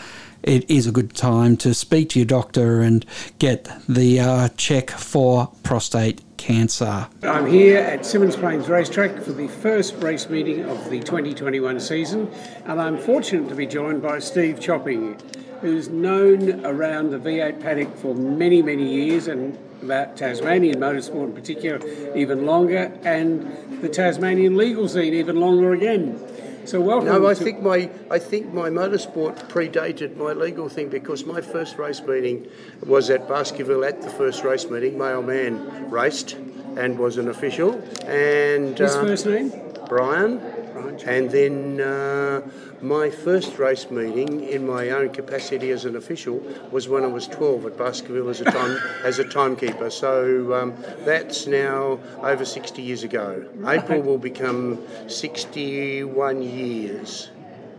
it 0.42 0.68
is 0.70 0.86
a 0.86 0.92
good 0.92 1.14
time 1.14 1.56
to 1.58 1.74
speak 1.74 2.10
to 2.10 2.18
your 2.18 2.26
doctor 2.26 2.80
and 2.80 3.04
get 3.38 3.68
the 3.88 4.20
uh, 4.20 4.48
check 4.56 4.90
for 4.90 5.50
prostate 5.62 6.22
cancer. 6.36 7.08
I'm 7.22 7.46
here 7.46 7.78
at 7.78 8.00
Symmons 8.00 8.38
Plains 8.38 8.68
Racetrack 8.68 9.20
for 9.22 9.32
the 9.32 9.48
first 9.48 9.96
race 9.96 10.28
meeting 10.28 10.64
of 10.64 10.90
the 10.90 11.00
2021 11.00 11.80
season, 11.80 12.30
and 12.66 12.80
I'm 12.80 12.98
fortunate 12.98 13.48
to 13.48 13.54
be 13.54 13.66
joined 13.66 14.02
by 14.02 14.18
Steve 14.18 14.60
Chopping, 14.60 15.16
who's 15.60 15.88
known 15.88 16.64
around 16.64 17.10
the 17.10 17.18
V8 17.18 17.60
paddock 17.60 17.96
for 17.96 18.14
many, 18.14 18.62
many 18.62 18.88
years 18.88 19.28
and 19.28 19.58
about 19.82 20.16
Tasmanian 20.16 20.80
motorsport 20.80 21.24
in 21.24 21.34
particular 21.34 21.80
even 22.16 22.46
longer, 22.46 22.92
and 23.04 23.80
the 23.82 23.88
Tasmanian 23.88 24.56
legal 24.56 24.88
scene 24.88 25.14
even 25.14 25.36
longer 25.38 25.72
again. 25.72 26.18
So 26.66 26.80
welcome. 26.80 27.06
No, 27.06 27.26
I 27.28 27.34
think 27.34 27.62
my 27.62 27.88
I 28.10 28.18
think 28.18 28.52
my 28.52 28.68
motorsport 28.70 29.48
predated 29.48 30.16
my 30.16 30.32
legal 30.32 30.68
thing 30.68 30.88
because 30.88 31.24
my 31.24 31.40
first 31.40 31.78
race 31.78 32.02
meeting 32.02 32.48
was 32.84 33.08
at 33.08 33.28
Baskerville 33.28 33.84
at 33.84 34.02
the 34.02 34.10
first 34.10 34.42
race 34.42 34.68
meeting. 34.68 34.98
My 34.98 35.12
old 35.12 35.26
man 35.26 35.90
raced 35.90 36.32
and 36.76 36.98
was 36.98 37.18
an 37.18 37.28
official. 37.28 37.74
And 38.06 38.76
His 38.76 38.96
uh, 38.96 39.02
first 39.02 39.26
name? 39.26 39.52
Brian. 39.88 40.40
And 41.06 41.30
then 41.30 41.80
uh, 41.80 42.42
my 42.82 43.08
first 43.10 43.58
race 43.58 43.90
meeting 43.90 44.44
in 44.44 44.66
my 44.66 44.90
own 44.90 45.10
capacity 45.10 45.70
as 45.70 45.84
an 45.84 45.96
official 45.96 46.42
was 46.70 46.88
when 46.88 47.04
I 47.04 47.06
was 47.06 47.26
12 47.28 47.66
at 47.66 47.78
Baskerville 47.78 48.28
as 48.28 48.40
a 48.40 48.44
time 48.44 48.78
as 49.04 49.18
a 49.18 49.24
timekeeper. 49.24 49.90
So 49.90 50.52
um, 50.54 50.74
that's 51.04 51.46
now 51.46 51.98
over 52.22 52.44
60 52.44 52.82
years 52.82 53.04
ago. 53.04 53.46
April 53.66 54.02
will 54.02 54.18
become 54.18 54.78
61 55.08 56.42
years. 56.42 57.30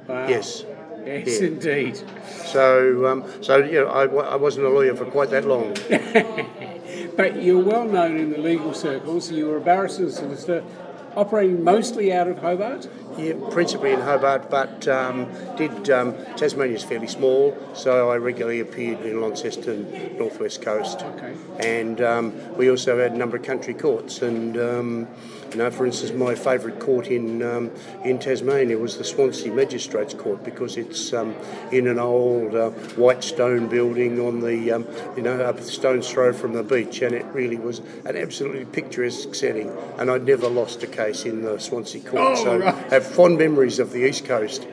Wow. 0.08 0.28
Yes. 0.28 0.66
Yes, 1.06 1.40
Yeah. 1.40 1.48
indeed. 1.48 2.02
So, 2.48 3.06
um, 3.08 3.24
so 3.42 3.58
you 3.58 3.80
know, 3.84 3.88
I, 3.88 4.06
I 4.06 4.36
wasn't 4.36 4.66
a 4.66 4.70
lawyer 4.70 4.96
for 4.96 5.06
quite 5.06 5.30
that 5.30 5.46
long. 5.46 5.76
But 7.16 7.42
you're 7.42 7.64
well 7.64 7.86
known 7.86 8.18
in 8.18 8.30
the 8.32 8.38
legal 8.38 8.74
circles. 8.76 9.32
You 9.32 9.48
were 9.48 9.58
a 9.58 9.62
barrister 9.62 10.10
solicitor, 10.12 10.64
operating 11.18 11.64
mostly 11.64 12.14
out 12.14 12.28
of 12.28 12.38
Hobart. 12.38 12.88
Yeah, 13.18 13.34
principally 13.50 13.92
in 13.92 14.00
Hobart, 14.00 14.50
but 14.52 14.88
um, 14.88 15.28
did 15.58 15.90
um, 15.90 16.14
Tasmania's 16.36 16.84
fairly 16.84 17.08
small, 17.08 17.58
so 17.74 18.12
I 18.12 18.18
regularly 18.18 18.60
appeared 18.60 19.02
in 19.02 19.20
Launceston, 19.20 20.18
Northwest 20.18 20.62
Coast. 20.62 21.02
Okay. 21.02 21.34
And 21.60 22.00
um, 22.00 22.56
we 22.56 22.70
also 22.70 23.00
had 23.00 23.14
a 23.14 23.18
number 23.18 23.36
of 23.38 23.44
country 23.44 23.74
courts, 23.74 24.22
and 24.22 24.56
um, 24.58 25.08
you 25.52 25.58
know, 25.58 25.72
for 25.72 25.86
instance, 25.86 26.12
my 26.14 26.36
favourite 26.36 26.80
court 26.80 27.08
in 27.08 27.42
um, 27.44 27.72
in 28.04 28.20
Tasmania 28.20 28.78
was 28.78 28.98
the 28.98 29.04
Swansea 29.04 29.52
Magistrates 29.54 30.14
Court 30.14 30.44
because 30.44 30.78
it's 30.78 31.14
um, 31.14 31.36
in 31.72 31.88
an 31.88 32.00
old 32.00 32.56
uh, 32.56 32.70
white 32.98 33.24
stone 33.24 33.68
building 33.68 34.20
on 34.20 34.40
the 34.42 34.72
um, 34.72 34.88
you 35.16 35.24
know 35.24 35.40
a 35.40 35.62
stone's 35.62 36.10
throw 36.10 36.34
from 36.34 36.54
the 36.54 36.64
beach, 36.64 37.02
and 37.02 37.14
it 37.16 37.26
really 37.28 37.58
was 37.58 37.80
an 38.06 38.16
absolutely 38.18 38.66
picturesque 38.66 39.34
setting. 39.36 39.70
And 39.98 40.10
I'd 40.12 40.26
never 40.26 40.48
lost 40.50 40.84
a 40.84 40.88
case 40.88 41.26
in 41.26 41.42
the 41.42 41.58
Swansea 41.60 42.02
Court, 42.02 42.22
Oh, 42.38 42.44
so 42.44 42.58
right. 42.60 42.76
have 42.92 43.06
fond 43.06 43.38
memories 43.38 43.80
of 43.80 43.92
the 43.92 44.06
East 44.08 44.26
Coast. 44.26 44.68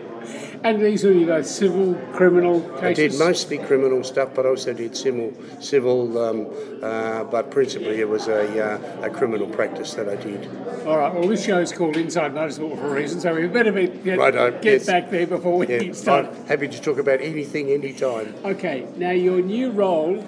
And 0.64 0.80
these 0.80 1.04
were 1.04 1.12
both 1.12 1.46
civil, 1.46 1.94
criminal 2.14 2.62
cases. 2.78 2.82
I 2.82 2.94
did 2.94 3.18
mostly 3.18 3.58
criminal 3.58 4.02
stuff, 4.02 4.30
but 4.34 4.46
also 4.46 4.72
did 4.72 4.96
civil, 4.96 5.34
civil, 5.60 6.18
um, 6.18 6.48
uh, 6.82 7.24
but 7.24 7.50
principally 7.50 8.00
it 8.00 8.08
was 8.08 8.28
a, 8.28 9.02
uh, 9.02 9.06
a 9.06 9.10
criminal 9.10 9.46
practice 9.46 9.92
that 9.92 10.08
I 10.08 10.16
did. 10.16 10.48
All 10.86 10.96
right. 10.96 11.12
Well, 11.12 11.28
this 11.28 11.44
show 11.44 11.58
is 11.58 11.70
called 11.70 11.98
Inside 11.98 12.32
Motorsport 12.32 12.78
for 12.78 12.86
a 12.86 12.94
reason, 12.94 13.20
so 13.20 13.34
we 13.34 13.46
better 13.46 13.72
be, 13.72 13.88
get, 13.88 14.18
Righto, 14.18 14.52
get 14.52 14.64
yes. 14.64 14.86
back 14.86 15.10
there 15.10 15.26
before 15.26 15.58
we 15.58 15.66
Yeah, 15.66 15.92
start. 15.92 16.26
I'm 16.26 16.46
happy 16.46 16.68
to 16.68 16.80
talk 16.80 16.96
about 16.96 17.20
anything, 17.20 17.68
anytime. 17.68 18.34
Okay. 18.42 18.86
Now 18.96 19.10
your 19.10 19.42
new 19.42 19.70
role 19.70 20.26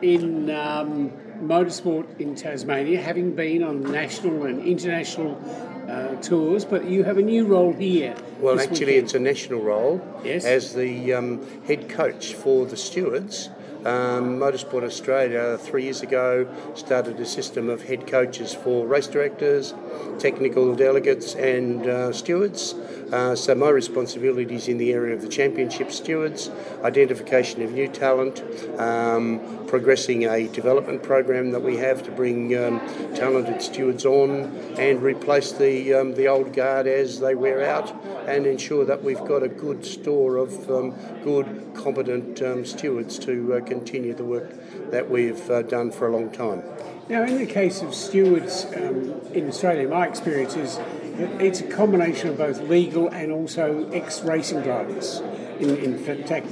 in 0.00 0.48
um, 0.50 1.10
motorsport 1.40 2.06
in 2.20 2.34
Tasmania, 2.34 3.00
having 3.00 3.34
been 3.34 3.62
on 3.62 3.82
national 3.90 4.44
and 4.44 4.64
international 4.64 5.40
uh, 5.88 6.14
tours, 6.22 6.64
but 6.64 6.84
you 6.84 7.02
have 7.04 7.18
a 7.18 7.22
new 7.22 7.46
role 7.46 7.72
here. 7.72 8.14
Well, 8.38 8.60
actually, 8.60 8.86
weekend. 8.86 9.04
it's 9.04 9.14
a 9.14 9.18
national 9.20 9.60
role 9.60 10.00
Yes. 10.24 10.44
as 10.44 10.74
the 10.74 11.14
um, 11.14 11.46
head 11.66 11.88
coach 11.88 12.34
for 12.34 12.66
the 12.66 12.76
stewards. 12.76 13.50
Um, 13.84 14.38
Motorsport 14.38 14.82
Australia 14.82 15.56
three 15.56 15.84
years 15.84 16.02
ago 16.02 16.46
started 16.74 17.18
a 17.18 17.24
system 17.24 17.70
of 17.70 17.80
head 17.84 18.06
coaches 18.06 18.52
for 18.52 18.86
race 18.86 19.06
directors, 19.06 19.72
technical 20.18 20.74
delegates, 20.74 21.34
and 21.34 21.86
uh, 21.86 22.12
stewards. 22.12 22.74
Uh, 23.12 23.34
so 23.34 23.54
my 23.54 23.68
responsibilities 23.68 24.68
in 24.68 24.78
the 24.78 24.92
area 24.92 25.14
of 25.14 25.20
the 25.20 25.28
championship 25.28 25.90
stewards, 25.90 26.50
identification 26.84 27.60
of 27.62 27.72
new 27.72 27.88
talent, 27.88 28.44
um, 28.78 29.40
progressing 29.66 30.26
a 30.26 30.46
development 30.48 31.02
program 31.02 31.50
that 31.50 31.60
we 31.60 31.76
have 31.76 32.02
to 32.04 32.10
bring 32.12 32.56
um, 32.56 32.78
talented 33.14 33.60
stewards 33.60 34.06
on 34.06 34.44
and 34.78 35.02
replace 35.02 35.52
the 35.52 35.94
um, 35.94 36.14
the 36.14 36.28
old 36.28 36.52
guard 36.52 36.86
as 36.86 37.18
they 37.18 37.34
wear 37.34 37.68
out, 37.68 37.92
and 38.28 38.46
ensure 38.46 38.84
that 38.84 39.02
we've 39.02 39.24
got 39.24 39.42
a 39.42 39.48
good 39.48 39.84
store 39.84 40.36
of 40.36 40.70
um, 40.70 40.94
good, 41.24 41.72
competent 41.74 42.40
um, 42.42 42.64
stewards 42.64 43.18
to 43.18 43.54
uh, 43.54 43.60
continue 43.60 44.14
the 44.14 44.24
work 44.24 44.50
that 44.90 45.08
we've 45.10 45.50
uh, 45.50 45.62
done 45.62 45.90
for 45.90 46.06
a 46.06 46.12
long 46.12 46.30
time. 46.30 46.62
Now, 47.08 47.24
in 47.24 47.38
the 47.38 47.46
case 47.46 47.82
of 47.82 47.92
stewards 47.92 48.66
um, 48.76 49.20
in 49.32 49.48
Australia, 49.48 49.88
my 49.88 50.06
experience 50.06 50.54
is 50.54 50.78
it's 51.40 51.60
a 51.60 51.66
combination 51.66 52.28
of 52.28 52.38
both 52.38 52.60
legal 52.62 53.08
and 53.08 53.32
also 53.32 53.88
ex-racing 53.90 54.62
drivers. 54.62 55.20
In, 55.60 55.76
in 55.76 55.98
fact, 55.98 56.46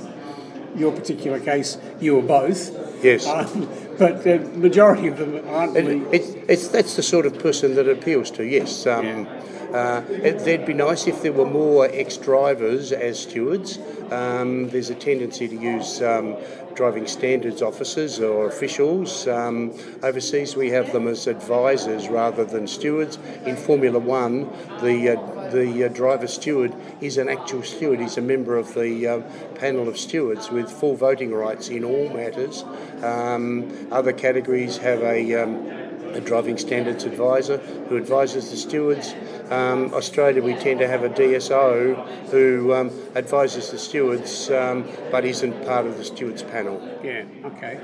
your 0.76 0.92
particular 0.92 1.40
case, 1.40 1.78
you 2.00 2.16
were 2.16 2.22
both. 2.22 2.70
Yes. 3.02 3.26
Um, 3.26 3.68
but 3.98 4.25
the 4.25 4.38
majority 4.38 5.08
of 5.08 5.18
them 5.18 5.42
aren't. 5.48 5.76
It, 5.76 5.84
le- 5.84 6.10
it's, 6.10 6.28
it's, 6.48 6.68
that's 6.68 6.96
the 6.96 7.02
sort 7.02 7.26
of 7.26 7.38
person 7.38 7.75
that 7.75 7.88
appeals 7.88 8.30
to, 8.32 8.44
yes. 8.44 8.87
Um, 8.87 9.26
uh, 9.72 10.02
it, 10.08 10.58
would 10.58 10.66
be 10.66 10.75
nice 10.75 11.06
if 11.06 11.22
there 11.22 11.32
were 11.32 11.44
more 11.44 11.88
ex 11.92 12.16
drivers 12.16 12.92
as 12.92 13.20
stewards. 13.20 13.78
Um, 14.10 14.68
there's 14.70 14.90
a 14.90 14.94
tendency 14.94 15.48
to 15.48 15.56
use 15.56 16.00
um, 16.02 16.37
driving 16.75 17.06
standards 17.06 17.60
officers 17.60 18.20
or 18.20 18.46
officials. 18.46 19.26
Um, 19.28 19.75
overseas, 20.02 20.56
we 20.56 20.70
have 20.70 20.92
them 20.92 21.06
as 21.08 21.26
advisors 21.26 22.08
rather 22.08 22.44
than 22.44 22.66
stewards. 22.66 23.18
In 23.44 23.56
Formula 23.56 23.98
One, 23.98 24.48
the 24.80 25.16
uh, 25.16 25.38
the 25.50 25.84
uh, 25.84 25.88
driver 25.88 26.26
steward 26.26 26.75
is 27.00 27.16
an 27.18 27.28
actual 27.28 27.62
steward. 27.62 28.00
He's 28.00 28.18
a 28.18 28.22
member 28.22 28.56
of 28.56 28.75
the 28.75 29.06
uh, 29.06 29.20
panel 29.54 29.88
of 29.88 29.98
stewards 29.98 30.50
with 30.50 30.70
full 30.70 30.94
voting 30.94 31.32
rights 31.32 31.68
in 31.68 31.84
all 31.84 32.08
matters. 32.10 32.64
Um, 33.02 33.88
other 33.90 34.12
categories 34.12 34.76
have 34.78 35.02
a, 35.02 35.42
um, 35.42 35.66
a 36.14 36.20
driving 36.20 36.58
standards 36.58 37.04
advisor 37.04 37.58
who 37.88 37.96
advises 37.96 38.50
the 38.50 38.56
stewards. 38.56 39.14
Um, 39.50 39.92
Australia, 39.94 40.42
we 40.42 40.54
tend 40.54 40.80
to 40.80 40.88
have 40.88 41.04
a 41.04 41.08
DSO 41.08 41.94
who 42.30 42.74
um, 42.74 42.90
advises 43.16 43.70
the 43.70 43.78
stewards 43.78 44.50
um, 44.50 44.84
but 45.10 45.24
isn't 45.24 45.64
part 45.66 45.86
of 45.86 45.96
the 45.96 46.04
stewards 46.04 46.42
panel. 46.42 46.80
Yeah, 47.02 47.24
okay. 47.44 47.80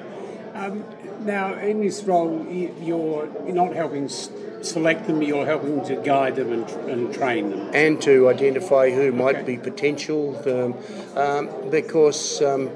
Um, 0.54 0.84
now, 1.24 1.54
in 1.54 1.80
this 1.80 2.04
role, 2.04 2.46
you- 2.48 2.74
you're 2.80 3.28
not 3.52 3.74
helping 3.74 4.08
select 4.08 5.06
them, 5.06 5.20
you're 5.22 5.44
helping 5.46 5.84
to 5.86 5.96
guide 5.96 6.36
them 6.36 6.52
and, 6.52 6.70
and 6.88 7.12
train 7.14 7.50
them. 7.50 7.70
and 7.74 8.00
to 8.02 8.28
identify 8.28 8.90
who 8.90 9.10
might 9.12 9.44
be 9.44 9.56
potential 9.58 10.36
um, 10.48 10.74
um, 11.16 11.70
because 11.70 12.40
um, 12.42 12.68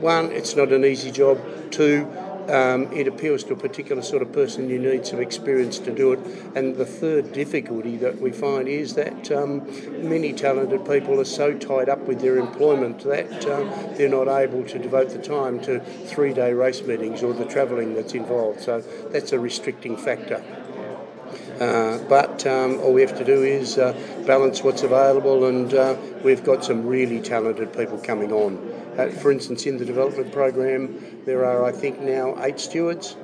one, 0.00 0.32
it's 0.32 0.56
not 0.56 0.72
an 0.72 0.84
easy 0.84 1.10
job. 1.10 1.38
Two, 1.70 2.06
um, 2.50 2.92
it 2.92 3.06
appeals 3.06 3.44
to 3.44 3.52
a 3.52 3.56
particular 3.56 4.02
sort 4.02 4.22
of 4.22 4.32
person. 4.32 4.68
You 4.68 4.78
need 4.78 5.06
some 5.06 5.20
experience 5.20 5.78
to 5.80 5.94
do 5.94 6.12
it. 6.12 6.18
And 6.54 6.76
the 6.76 6.86
third 6.86 7.32
difficulty 7.32 7.96
that 7.98 8.20
we 8.20 8.32
find 8.32 8.68
is 8.68 8.94
that 8.94 9.30
um, 9.30 9.66
many 10.08 10.32
talented 10.32 10.84
people 10.86 11.20
are 11.20 11.24
so 11.24 11.54
tied 11.54 11.88
up 11.88 12.00
with 12.00 12.20
their 12.20 12.38
employment 12.38 13.04
that 13.04 13.46
um, 13.46 13.68
they're 13.96 14.08
not 14.08 14.28
able 14.28 14.64
to 14.64 14.78
devote 14.78 15.10
the 15.10 15.18
time 15.18 15.60
to 15.60 15.80
three-day 15.80 16.52
race 16.52 16.82
meetings 16.82 17.22
or 17.22 17.32
the 17.32 17.44
travelling 17.44 17.94
that's 17.94 18.14
involved. 18.14 18.60
So 18.60 18.80
that's 19.10 19.32
a 19.32 19.38
restricting 19.38 19.96
factor. 19.96 20.42
Uh, 21.60 21.98
but 22.08 22.46
um, 22.46 22.80
all 22.80 22.92
we 22.92 23.00
have 23.00 23.16
to 23.16 23.24
do 23.24 23.42
is 23.42 23.78
uh, 23.78 23.92
balance 24.26 24.62
what's 24.62 24.82
available, 24.82 25.44
and 25.46 25.72
uh, 25.72 25.96
we've 26.24 26.42
got 26.42 26.64
some 26.64 26.86
really 26.86 27.20
talented 27.20 27.72
people 27.72 27.98
coming 27.98 28.32
on. 28.32 28.71
Uh, 28.98 29.08
for 29.08 29.32
instance, 29.32 29.66
in 29.66 29.78
the 29.78 29.84
development 29.84 30.32
program, 30.32 31.22
there 31.24 31.44
are, 31.44 31.64
I 31.64 31.72
think, 31.72 32.00
now 32.00 32.36
eight 32.42 32.60
stewards. 32.60 33.16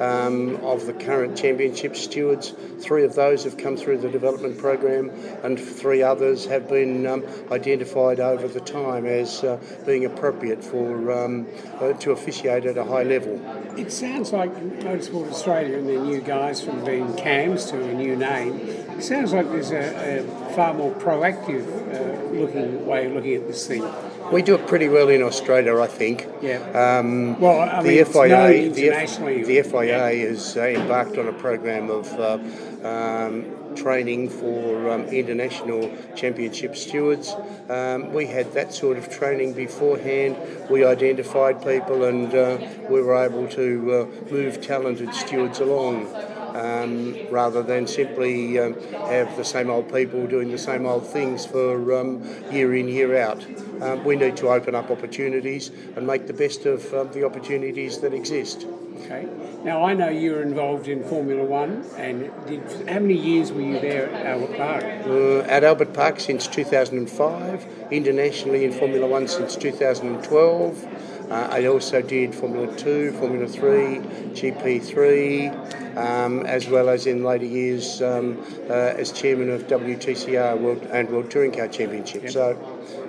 Um, 0.00 0.64
of 0.64 0.86
the 0.86 0.92
current 0.92 1.36
championship 1.36 1.96
stewards, 1.96 2.54
three 2.78 3.02
of 3.02 3.16
those 3.16 3.42
have 3.42 3.56
come 3.56 3.76
through 3.76 3.98
the 3.98 4.08
development 4.08 4.56
program, 4.56 5.10
and 5.42 5.58
three 5.58 6.04
others 6.04 6.46
have 6.46 6.68
been 6.68 7.04
um, 7.04 7.24
identified 7.50 8.20
over 8.20 8.46
the 8.46 8.60
time 8.60 9.06
as 9.06 9.42
uh, 9.42 9.58
being 9.86 10.04
appropriate 10.04 10.62
for 10.62 11.10
um, 11.10 11.48
uh, 11.80 11.94
to 11.94 12.12
officiate 12.12 12.64
at 12.64 12.78
a 12.78 12.84
high 12.84 13.02
level. 13.02 13.40
It 13.76 13.90
sounds 13.90 14.32
like 14.32 14.54
Motorsport 14.54 15.32
Australia 15.32 15.78
and 15.78 15.88
their 15.88 16.00
new 16.00 16.20
guys 16.20 16.62
from 16.62 16.84
being 16.84 17.12
CAMS 17.16 17.64
to 17.72 17.82
a 17.82 17.92
new 17.92 18.14
name. 18.14 18.54
It 18.60 19.02
sounds 19.02 19.32
like 19.32 19.48
there's 19.50 19.72
a, 19.72 20.20
a 20.20 20.54
far 20.54 20.74
more 20.74 20.92
proactive 20.94 21.66
uh, 21.92 22.38
looking 22.38 22.86
way 22.86 23.06
of 23.06 23.14
looking 23.14 23.34
at 23.34 23.48
this 23.48 23.66
thing. 23.66 23.82
We 24.32 24.42
do 24.42 24.54
it 24.56 24.66
pretty 24.66 24.88
well 24.88 25.08
in 25.08 25.22
Australia, 25.22 25.78
I 25.80 25.86
think. 25.86 26.26
Yeah. 26.42 26.58
Um, 26.74 27.40
Well, 27.40 27.60
I 27.60 27.82
the 27.82 27.88
mean, 27.88 28.04
FIA, 28.04 28.70
the. 28.70 28.90
F, 28.90 29.18
the 29.18 29.62
FIA 29.62 30.28
has 30.28 30.56
uh, 30.56 30.62
embarked 30.62 31.16
on 31.16 31.28
a 31.28 31.32
program 31.32 31.90
of 31.90 32.06
uh, 32.12 32.38
um, 32.86 33.74
training 33.74 34.28
for 34.28 34.90
um, 34.90 35.04
international 35.04 35.90
championship 36.14 36.76
stewards. 36.76 37.34
Um, 37.70 38.12
we 38.12 38.26
had 38.26 38.52
that 38.52 38.74
sort 38.74 38.98
of 38.98 39.08
training 39.08 39.54
beforehand. 39.54 40.36
We 40.68 40.84
identified 40.84 41.62
people 41.62 42.04
and 42.04 42.34
uh, 42.34 42.58
we 42.90 43.00
were 43.00 43.16
able 43.16 43.48
to 43.48 43.66
uh, 43.94 44.30
move 44.30 44.60
talented 44.60 45.14
stewards 45.14 45.60
along. 45.60 46.06
Um, 46.54 47.16
rather 47.30 47.62
than 47.62 47.86
simply 47.86 48.58
um, 48.58 48.74
have 48.92 49.36
the 49.36 49.44
same 49.44 49.70
old 49.70 49.92
people 49.92 50.26
doing 50.26 50.50
the 50.50 50.58
same 50.58 50.86
old 50.86 51.06
things 51.06 51.44
for 51.44 51.94
um, 51.94 52.22
year 52.50 52.74
in, 52.74 52.88
year 52.88 53.18
out. 53.18 53.44
Um, 53.82 54.04
we 54.04 54.16
need 54.16 54.36
to 54.38 54.48
open 54.48 54.74
up 54.74 54.90
opportunities 54.90 55.70
and 55.96 56.06
make 56.06 56.26
the 56.26 56.32
best 56.32 56.66
of 56.66 56.92
um, 56.94 57.12
the 57.12 57.24
opportunities 57.24 57.98
that 58.00 58.12
exist. 58.12 58.66
Okay. 59.04 59.28
Now 59.64 59.84
I 59.84 59.94
know 59.94 60.08
you 60.08 60.32
were 60.32 60.42
involved 60.42 60.88
in 60.88 61.04
Formula 61.04 61.44
One, 61.44 61.84
and 61.96 62.30
did, 62.46 62.88
how 62.88 62.98
many 62.98 63.14
years 63.14 63.52
were 63.52 63.60
you 63.60 63.78
there 63.80 64.10
at 64.10 64.26
Albert 64.26 64.56
Park? 64.56 64.84
Uh, 65.06 65.38
at 65.50 65.64
Albert 65.64 65.92
Park 65.92 66.20
since 66.20 66.46
2005, 66.46 67.66
internationally 67.90 68.64
in 68.64 68.72
Formula 68.72 69.06
One 69.06 69.28
since 69.28 69.56
2012. 69.56 71.07
Uh, 71.30 71.48
I 71.50 71.66
also 71.66 72.00
did 72.00 72.34
Formula 72.34 72.74
2, 72.76 73.12
Formula 73.12 73.46
3, 73.46 73.98
GP3, 74.32 75.96
um, 75.96 76.46
as 76.46 76.68
well 76.68 76.88
as 76.88 77.06
in 77.06 77.22
later 77.22 77.44
years 77.44 78.00
um, 78.00 78.42
uh, 78.70 78.72
as 78.72 79.12
chairman 79.12 79.50
of 79.50 79.66
WTCR 79.66 80.58
World 80.58 80.82
and 80.90 81.10
World 81.10 81.30
Touring 81.30 81.52
Car 81.52 81.68
Championship. 81.68 82.30
So 82.30 82.56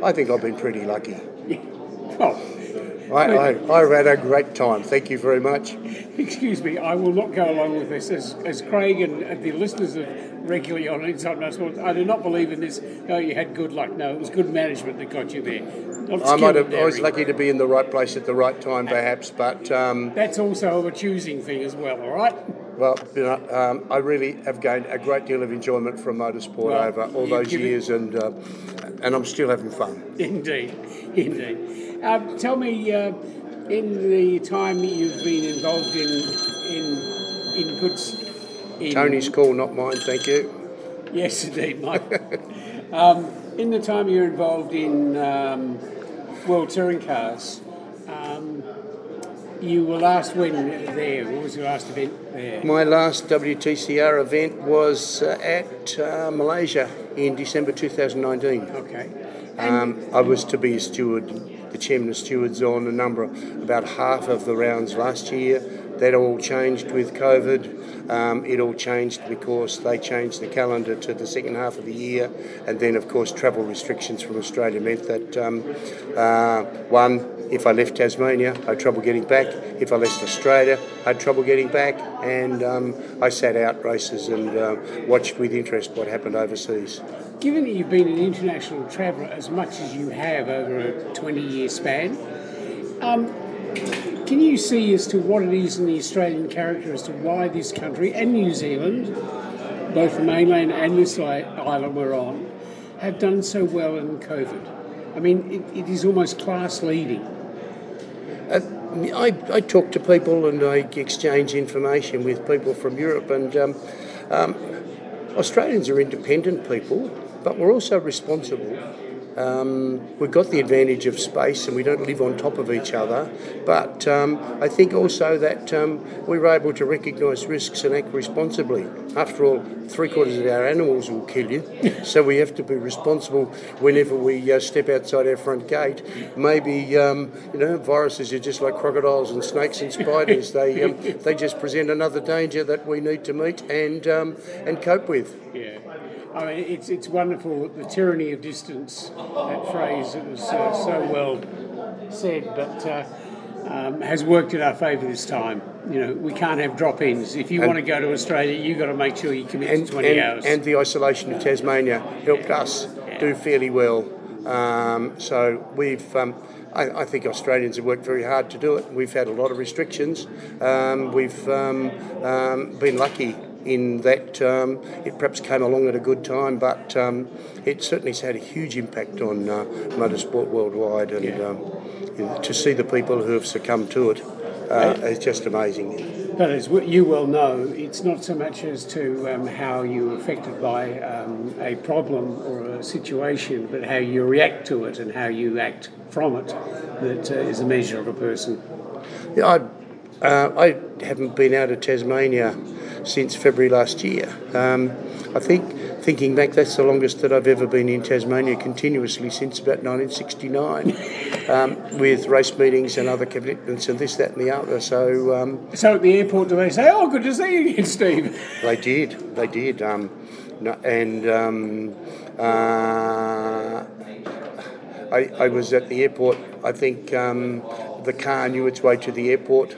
I 0.03 0.11
think 0.11 0.29
I've 0.29 0.41
been 0.41 0.57
pretty 0.57 0.85
lucky. 0.85 1.15
Well, 2.19 2.35
I, 3.12 3.36
I, 3.36 3.50
I've 3.74 3.92
had 3.92 4.08
a 4.08 4.18
great 4.18 4.56
time. 4.56 4.84
Thank 4.84 5.10
you 5.10 5.18
very 5.18 5.39
much. 5.39 5.74
Excuse 6.18 6.62
me, 6.62 6.78
I 6.78 6.96
will 6.96 7.13
not 7.13 7.34
go 7.34 7.50
along 7.50 7.78
with 7.78 7.89
this. 7.89 8.10
As, 8.10 8.34
as 8.46 8.62
Craig 8.62 9.01
and, 9.01 9.44
the 9.44 9.51
listeners 9.51 9.96
of 9.96 10.08
regularly 10.50 10.88
on 10.88 11.06
Inside 11.06 11.42
I 11.44 11.94
do 11.94 12.04
not 12.04 12.24
believe 12.24 12.51
in 12.51 12.60
this. 12.60 12.82
No, 12.82 13.18
you 13.18 13.36
had 13.36 13.56
good 13.56 13.72
luck. 13.72 13.92
No, 13.92 14.12
it 14.12 14.20
was 14.20 14.30
good 14.30 14.51
management 14.51 14.98
that 14.98 15.10
got 15.10 15.34
you 15.34 15.42
there. 15.42 15.62
Not 15.62 16.25
I 16.25 16.36
might 16.36 16.56
have. 16.56 16.74
I 16.74 16.84
was 16.84 17.00
lucky 17.00 17.25
to 17.25 17.34
be 17.34 17.50
in 17.50 17.58
the 17.58 17.68
right 17.68 17.89
place 17.89 18.18
at 18.18 18.25
the 18.25 18.34
right 18.34 18.60
time, 18.60 18.88
perhaps. 18.88 19.30
But 19.30 19.72
um, 19.72 20.13
That's 20.16 20.39
also 20.39 20.86
a 20.88 20.92
choosing 20.92 21.42
thing 21.42 21.63
as 21.63 21.75
well. 21.75 22.01
All 22.01 22.12
right. 22.12 22.36
Well, 22.79 22.98
you 23.15 23.24
know, 23.24 23.38
um, 23.51 23.86
I 23.91 23.98
really 23.98 24.33
have 24.45 24.62
gained 24.62 24.86
a 24.88 24.98
great 24.98 25.25
deal 25.25 25.43
of 25.43 25.51
enjoyment 25.51 26.00
from 26.00 26.17
motorsport 26.17 26.57
Well, 26.71 26.83
over 26.83 27.03
all 27.13 27.27
those 27.27 27.48
give 27.50 27.62
it- 27.62 27.65
years, 27.65 27.89
and 27.89 28.15
uh, 28.15 28.31
and 29.03 29.13
I'm 29.15 29.25
still 29.25 29.50
having 29.50 29.69
fun. 29.71 30.01
Indeed, 30.17 30.74
indeed. 31.15 32.03
Um, 32.03 32.38
tell 32.38 32.55
me, 32.55 32.91
uh, 32.93 33.12
in 33.69 34.09
the 34.09 34.39
time 34.39 34.79
that 34.79 34.88
you've 34.88 35.24
been 35.24 35.43
involved 35.45 35.93
in 35.95 36.09
in 36.77 36.86
in 37.57 37.79
goods. 37.79 38.25
In, 38.79 38.93
Tony's 38.93 39.27
call, 39.29 39.53
not 39.53 39.75
mine. 39.75 39.98
Thank 39.98 40.25
you. 40.27 40.55
Yes, 41.12 41.43
indeed, 41.43 41.81
Mike. 41.81 42.01
um, 42.93 43.25
in 43.57 43.71
the 43.71 43.79
time 43.79 44.07
you're 44.07 44.25
involved 44.27 44.74
in 44.74 45.17
um, 45.17 45.77
World 46.48 46.69
Touring 46.69 47.01
Cars, 47.01 47.59
um, 48.07 48.63
you 49.62 49.86
were 49.86 49.98
last 49.98 50.36
when 50.36 50.54
there? 50.96 51.25
What 51.32 51.44
was 51.44 51.56
your 51.56 51.66
last 51.66 51.89
event 51.89 52.34
there? 52.34 52.63
My 52.63 52.84
last 52.84 53.28
WTCR 53.28 54.22
event 54.22 54.62
was 54.62 55.22
uh, 55.22 55.38
at 55.42 56.00
uh, 56.00 56.32
Malaysia 56.32 56.89
in 57.16 57.36
December 57.36 57.72
2019. 57.72 58.62
Okay. 58.62 59.10
Um, 59.58 60.06
I 60.13 60.22
was 60.22 60.46
to 60.46 60.58
be 60.58 60.75
a 60.75 60.80
steward, 60.80 61.28
the 61.72 61.78
chairman 61.78 62.10
of 62.10 62.18
stewards 62.18 62.62
on 62.62 62.88
a 62.88 62.92
number 62.92 63.24
of, 63.24 63.62
about 63.62 63.88
half 63.89 64.30
of 64.30 64.46
the 64.46 64.56
rounds 64.56 64.96
last 64.96 65.32
year. 65.32 65.60
That 65.98 66.13
all 66.13 66.38
changed 66.38 66.92
with 66.92 67.13
COVID. 67.13 67.78
Um, 68.10 68.44
it 68.44 68.60
all 68.60 68.74
changed 68.74 69.22
because 69.30 69.80
they 69.80 70.00
changed 70.00 70.42
the 70.42 70.48
calendar 70.48 70.96
to 70.96 71.13
the 71.13 71.28
second 71.28 71.56
half 71.56 71.78
of 71.78 71.86
the 71.86 71.94
year, 71.94 72.32
and 72.66 72.80
then, 72.80 72.96
of 72.96 73.08
course, 73.08 73.32
travel 73.32 73.63
restrictions 73.63 74.24
from 74.24 74.38
Australia 74.38 74.82
meant 74.82 75.04
that 75.08 75.38
um, 75.38 75.63
uh, 76.18 76.63
one, 76.89 77.20
if 77.51 77.68
I 77.68 77.72
left 77.72 77.98
Tasmania, 77.98 78.56
I 78.63 78.72
had 78.72 78.80
trouble 78.80 79.01
getting 79.01 79.24
back. 79.24 79.48
If 79.80 79.92
I 79.92 79.98
left 79.98 80.24
Australia, 80.24 80.80
I 81.06 81.10
had 81.10 81.20
trouble 81.20 81.44
getting 81.44 81.68
back, 81.68 82.00
and 82.24 82.63
um, 82.63 82.96
I 83.22 83.30
sat 83.30 83.56
out 83.56 83.84
races 83.86 84.28
and 84.28 84.58
uh, 84.58 84.75
watched 85.08 85.38
with 85.38 85.54
interest 85.54 85.92
what 85.92 86.08
happened 86.08 86.36
overseas. 86.36 87.01
Given 87.39 87.63
that 87.63 87.72
you've 87.72 87.89
been 87.89 88.08
an 88.08 88.20
international 88.20 88.89
traveller 88.89 89.25
as 89.25 89.50
much 89.50 89.80
as 89.80 89.96
you 89.96 90.10
have 90.10 90.50
over 90.50 90.80
a 90.80 91.13
20 91.13 91.42
year 91.42 91.70
span, 91.70 92.18
um, 93.01 93.28
can 94.30 94.39
you 94.39 94.58
see 94.58 94.94
as 94.94 95.08
to 95.08 95.20
what 95.20 95.42
it 95.42 95.54
is 95.54 95.80
in 95.80 95.88
the 95.88 95.98
Australian 95.98 96.50
character 96.50 96.94
as 96.94 97.01
to 97.04 97.12
why 97.12 97.48
this 97.48 97.72
country 97.72 98.13
and 98.13 98.32
New 98.32 98.54
Zealand, 98.54 99.08
both 99.96 100.18
the 100.18 100.24
mainland 100.24 100.72
and 100.72 100.98
this 100.98 101.18
island 101.18 101.96
we're 101.96 102.13
on, 102.13 102.50
have 103.00 103.18
done 103.18 103.42
so 103.42 103.63
well 103.66 103.98
in 103.98 104.20
COVID? 104.20 105.16
I 105.16 105.20
mean, 105.20 105.51
it, 105.51 105.78
it 105.80 105.89
is 105.89 106.06
almost 106.06 106.38
class 106.38 106.84
leading. 106.84 107.22
Uh, 108.51 108.62
I, 109.16 109.36
I 109.51 109.62
talk 109.62 109.92
to 109.94 110.00
people 110.00 110.48
and 110.48 110.63
I 110.63 110.78
exchange 110.78 111.56
information 111.56 112.24
with 112.24 112.48
people 112.48 112.74
from 112.74 112.98
Europe, 112.98 113.32
and 113.32 113.58
um, 113.58 113.75
um, 114.30 114.56
Australians 115.38 115.89
are 115.89 116.00
independent 116.00 116.70
people, 116.70 117.10
but 117.44 117.58
we're 117.58 117.72
also 117.72 118.00
responsible. 118.00 118.78
Um, 119.39 120.19
we've 120.19 120.31
got 120.31 120.51
the 120.51 120.60
advantage 120.60 121.05
of 121.05 121.17
space 121.17 121.65
and 121.67 121.75
we 121.75 121.81
don't 121.81 122.05
live 122.05 122.22
on 122.22 122.38
top 122.38 122.58
of 122.58 122.69
each 122.69 122.93
other, 122.93 123.31
but 123.65 124.05
um, 124.05 124.38
I 124.62 124.67
think 124.67 124.93
also 124.93 125.38
that 125.38 125.72
um, 125.74 126.25
we 126.27 126.38
were 126.38 126.48
able 126.48 126.74
to 126.74 126.84
recognise 126.84 127.46
risks 127.46 127.86
and 127.86 127.96
act 127.96 128.13
responsibly. 128.13 128.86
After 129.15 129.46
all, 129.46 129.63
three 129.88 130.10
quarters 130.10 130.38
of 130.38 130.46
our 130.46 130.67
animals 130.67 131.10
will 131.10 131.25
kill 131.25 131.49
you, 131.49 131.63
so 132.04 132.21
we 132.21 132.36
have 132.38 132.54
to 132.56 132.63
be 132.63 132.75
responsible 132.75 133.45
whenever 133.80 134.13
we 134.13 134.52
uh, 134.52 134.60
step 134.60 134.89
outside 134.89 135.25
our 135.25 135.38
front 135.38 135.69
gate. 135.69 136.04
Maybe 136.36 136.97
um, 136.97 137.32
you 137.54 137.60
know 137.60 137.78
viruses 137.78 138.34
are 138.34 138.39
just 138.39 138.60
like 138.60 138.75
crocodiles 138.75 139.32
and 139.32 139.41
snakes 139.41 139.80
and 139.80 139.93
spiders. 139.93 140.52
they 140.60 140.84
um, 140.84 140.97
they 140.99 141.34
just 141.34 141.62
present 141.62 141.89
another 141.89 142.19
danger 142.19 142.65
that 142.65 142.86
we 142.86 142.99
need 142.99 143.23
to 143.23 143.32
meet 143.32 143.62
and 143.71 144.06
um, 144.06 144.36
and 144.65 144.82
cope 144.82 145.08
with. 145.08 145.34
Yeah. 145.54 145.80
I 146.34 146.46
mean, 146.46 146.65
it's, 146.65 146.89
it's 146.89 147.08
wonderful, 147.08 147.70
the 147.70 147.86
tyranny 147.86 148.32
of 148.32 148.42
distance, 148.42 149.10
that 149.10 149.72
phrase 149.72 150.13
that 150.13 150.30
was 150.30 150.42
uh, 150.42 150.74
so 150.74 151.12
well 151.12 151.42
said, 152.12 152.46
but 152.56 152.86
uh, 152.86 153.06
um, 153.65 154.02
has 154.02 154.24
worked 154.24 154.54
in 154.54 154.62
our 154.62 154.76
favour 154.76 155.08
this 155.08 155.26
time. 155.26 155.62
You 155.89 156.00
know, 156.00 156.13
we 156.13 156.34
can't 156.34 156.60
have 156.60 156.78
drop 156.78 157.02
ins. 157.02 157.36
If 157.36 157.50
you 157.50 157.62
And- 157.62 157.68
want 157.68 157.78
to 157.78 157.82
go 157.82 158.00
to 158.00 158.13
Australia, 158.13 158.60
you've 158.60 158.78
got 158.78 158.88
to 158.88 158.94
make 158.94 159.18
sure 159.18 159.34
you 159.34 159.46
commit 159.46 159.72
and, 159.72 159.88
to 159.88 159.92
20 159.94 160.08
and, 160.08 160.20
hours. 160.20 160.46
and 160.46 160.63
the 160.63 160.76
isolation 160.76 161.34
of 161.34 161.42
Tasmania 161.42 162.00
helped 162.24 162.50
us 162.52 162.88
do 163.20 163.34
fairly 163.34 163.70
well. 163.72 164.08
Um, 164.48 165.20
so 165.20 165.68
we've, 165.76 166.15
um, 166.15 166.36
I, 166.74 167.02
I 167.02 167.06
think 167.06 167.26
Australians 167.26 167.78
have 167.78 167.86
worked 167.86 168.06
very 168.06 168.24
hard 168.24 168.52
to 168.52 168.58
do 168.58 168.76
it. 168.76 168.94
We've 168.94 169.12
had 169.12 169.28
a 169.28 169.34
lot 169.34 169.52
of 169.52 169.58
restrictions. 169.58 170.28
Um, 170.62 171.12
we've 171.12 171.50
um, 171.50 171.92
um, 172.24 172.78
been 172.78 172.98
lucky 172.98 173.36
in 173.65 174.02
that 174.02 174.41
um, 174.41 174.82
it 175.06 175.17
perhaps 175.17 175.39
came 175.39 175.62
along 175.62 175.88
at 175.88 175.95
a 175.95 176.00
good 176.00 176.24
time, 176.24 176.58
but 176.60 176.95
um, 176.95 177.28
it 177.65 177.84
certainly 177.84 178.12
has 178.12 178.22
had 178.22 178.36
a 178.36 178.39
huge 178.39 178.78
impact 178.78 179.22
on 179.22 179.50
uh, 179.50 179.65
motorsport 179.98 180.48
worldwide. 180.48 181.12
And 181.12 181.41
um, 181.41 182.41
to 182.41 182.54
see 182.54 182.74
the 182.74 182.84
people 182.84 183.24
who 183.24 183.34
have 183.34 183.45
succumbed 183.45 183.91
to 183.91 184.12
it 184.12 184.22
uh, 184.69 184.95
is 185.04 185.19
just 185.19 185.45
amazing. 185.45 186.36
But 186.38 186.52
as 186.52 186.67
you 186.67 187.04
well 187.04 187.28
know, 187.28 187.67
it's 187.76 188.04
not 188.04 188.24
so 188.24 188.34
much 188.34 188.63
as 188.63 188.86
to 188.86 189.34
um, 189.34 189.48
how 189.48 189.82
you're 189.82 190.15
affected 190.15 190.62
by 190.62 191.00
um, 191.02 191.54
a 191.60 191.76
problem 191.76 192.39
or 192.43 192.65
a 192.76 192.84
situation, 192.84 193.67
but 193.69 193.84
how 193.84 193.98
you 193.98 194.24
react 194.24 194.65
to 194.67 194.86
it 194.86 195.00
and 195.00 195.13
how 195.13 195.28
you 195.28 195.60
act 195.60 195.89
from 196.10 196.38
it 196.38 196.48
that 197.02 197.30
uh, 197.30 197.36
is 197.36 197.60
a 197.60 197.65
measure 197.65 198.00
of 198.00 198.08
a 198.08 198.13
person. 198.13 198.62
Yeah, 199.36 199.60
I, 200.22 200.26
uh, 200.26 200.54
I 200.58 201.04
haven't 201.04 201.36
been 201.36 201.54
out 201.54 201.72
of 201.72 201.82
Tasmania 201.82 202.56
since 203.10 203.36
February 203.36 203.69
last 203.69 204.04
year. 204.04 204.30
Um, 204.54 204.91
I 205.36 205.39
think, 205.39 206.02
thinking 206.02 206.36
back, 206.36 206.52
that's 206.52 206.76
the 206.76 206.84
longest 206.84 207.22
that 207.22 207.32
I've 207.32 207.48
ever 207.48 207.67
been 207.67 207.89
in 207.89 208.02
Tasmania 208.02 208.56
continuously 208.56 209.30
since 209.30 209.60
about 209.60 209.84
1969, 209.84 210.95
um, 211.50 211.98
with 211.98 212.28
race 212.28 212.58
meetings 212.58 212.98
and 212.98 213.10
other 213.10 213.26
commitments 213.26 213.89
and 213.89 214.00
this, 214.00 214.15
that, 214.15 214.32
and 214.32 214.41
the 214.41 214.52
other. 214.52 214.80
So 214.80 215.36
um, 215.36 215.76
So 215.76 215.95
at 215.95 216.02
the 216.02 216.13
airport, 216.19 216.50
do 216.50 216.56
they 216.56 216.69
say, 216.69 216.89
"Oh, 216.91 217.10
good 217.10 217.24
to 217.24 217.34
see 217.34 217.54
you 217.54 217.69
again, 217.69 217.86
Steve"? 217.86 218.39
they 218.62 218.76
did, 218.76 219.36
they 219.36 219.48
did, 219.48 219.82
um, 219.82 220.10
no, 220.62 220.74
and. 220.84 221.30
Um, 221.30 221.95
uh, 222.39 223.84
I, 225.12 225.32
I 225.39 225.48
was 225.48 225.74
at 225.74 225.89
the 225.89 226.04
airport. 226.04 226.38
I 226.63 226.72
think 226.72 227.13
um, 227.13 227.63
the 228.04 228.13
car 228.13 228.48
knew 228.48 228.67
its 228.67 228.82
way 228.82 228.95
to 228.98 229.12
the 229.12 229.32
airport 229.32 229.76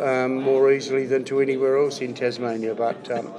um, 0.00 0.42
more 0.42 0.72
easily 0.72 1.06
than 1.06 1.24
to 1.24 1.40
anywhere 1.40 1.78
else 1.78 2.00
in 2.00 2.14
Tasmania. 2.14 2.74
But 2.74 3.10
um, 3.10 3.32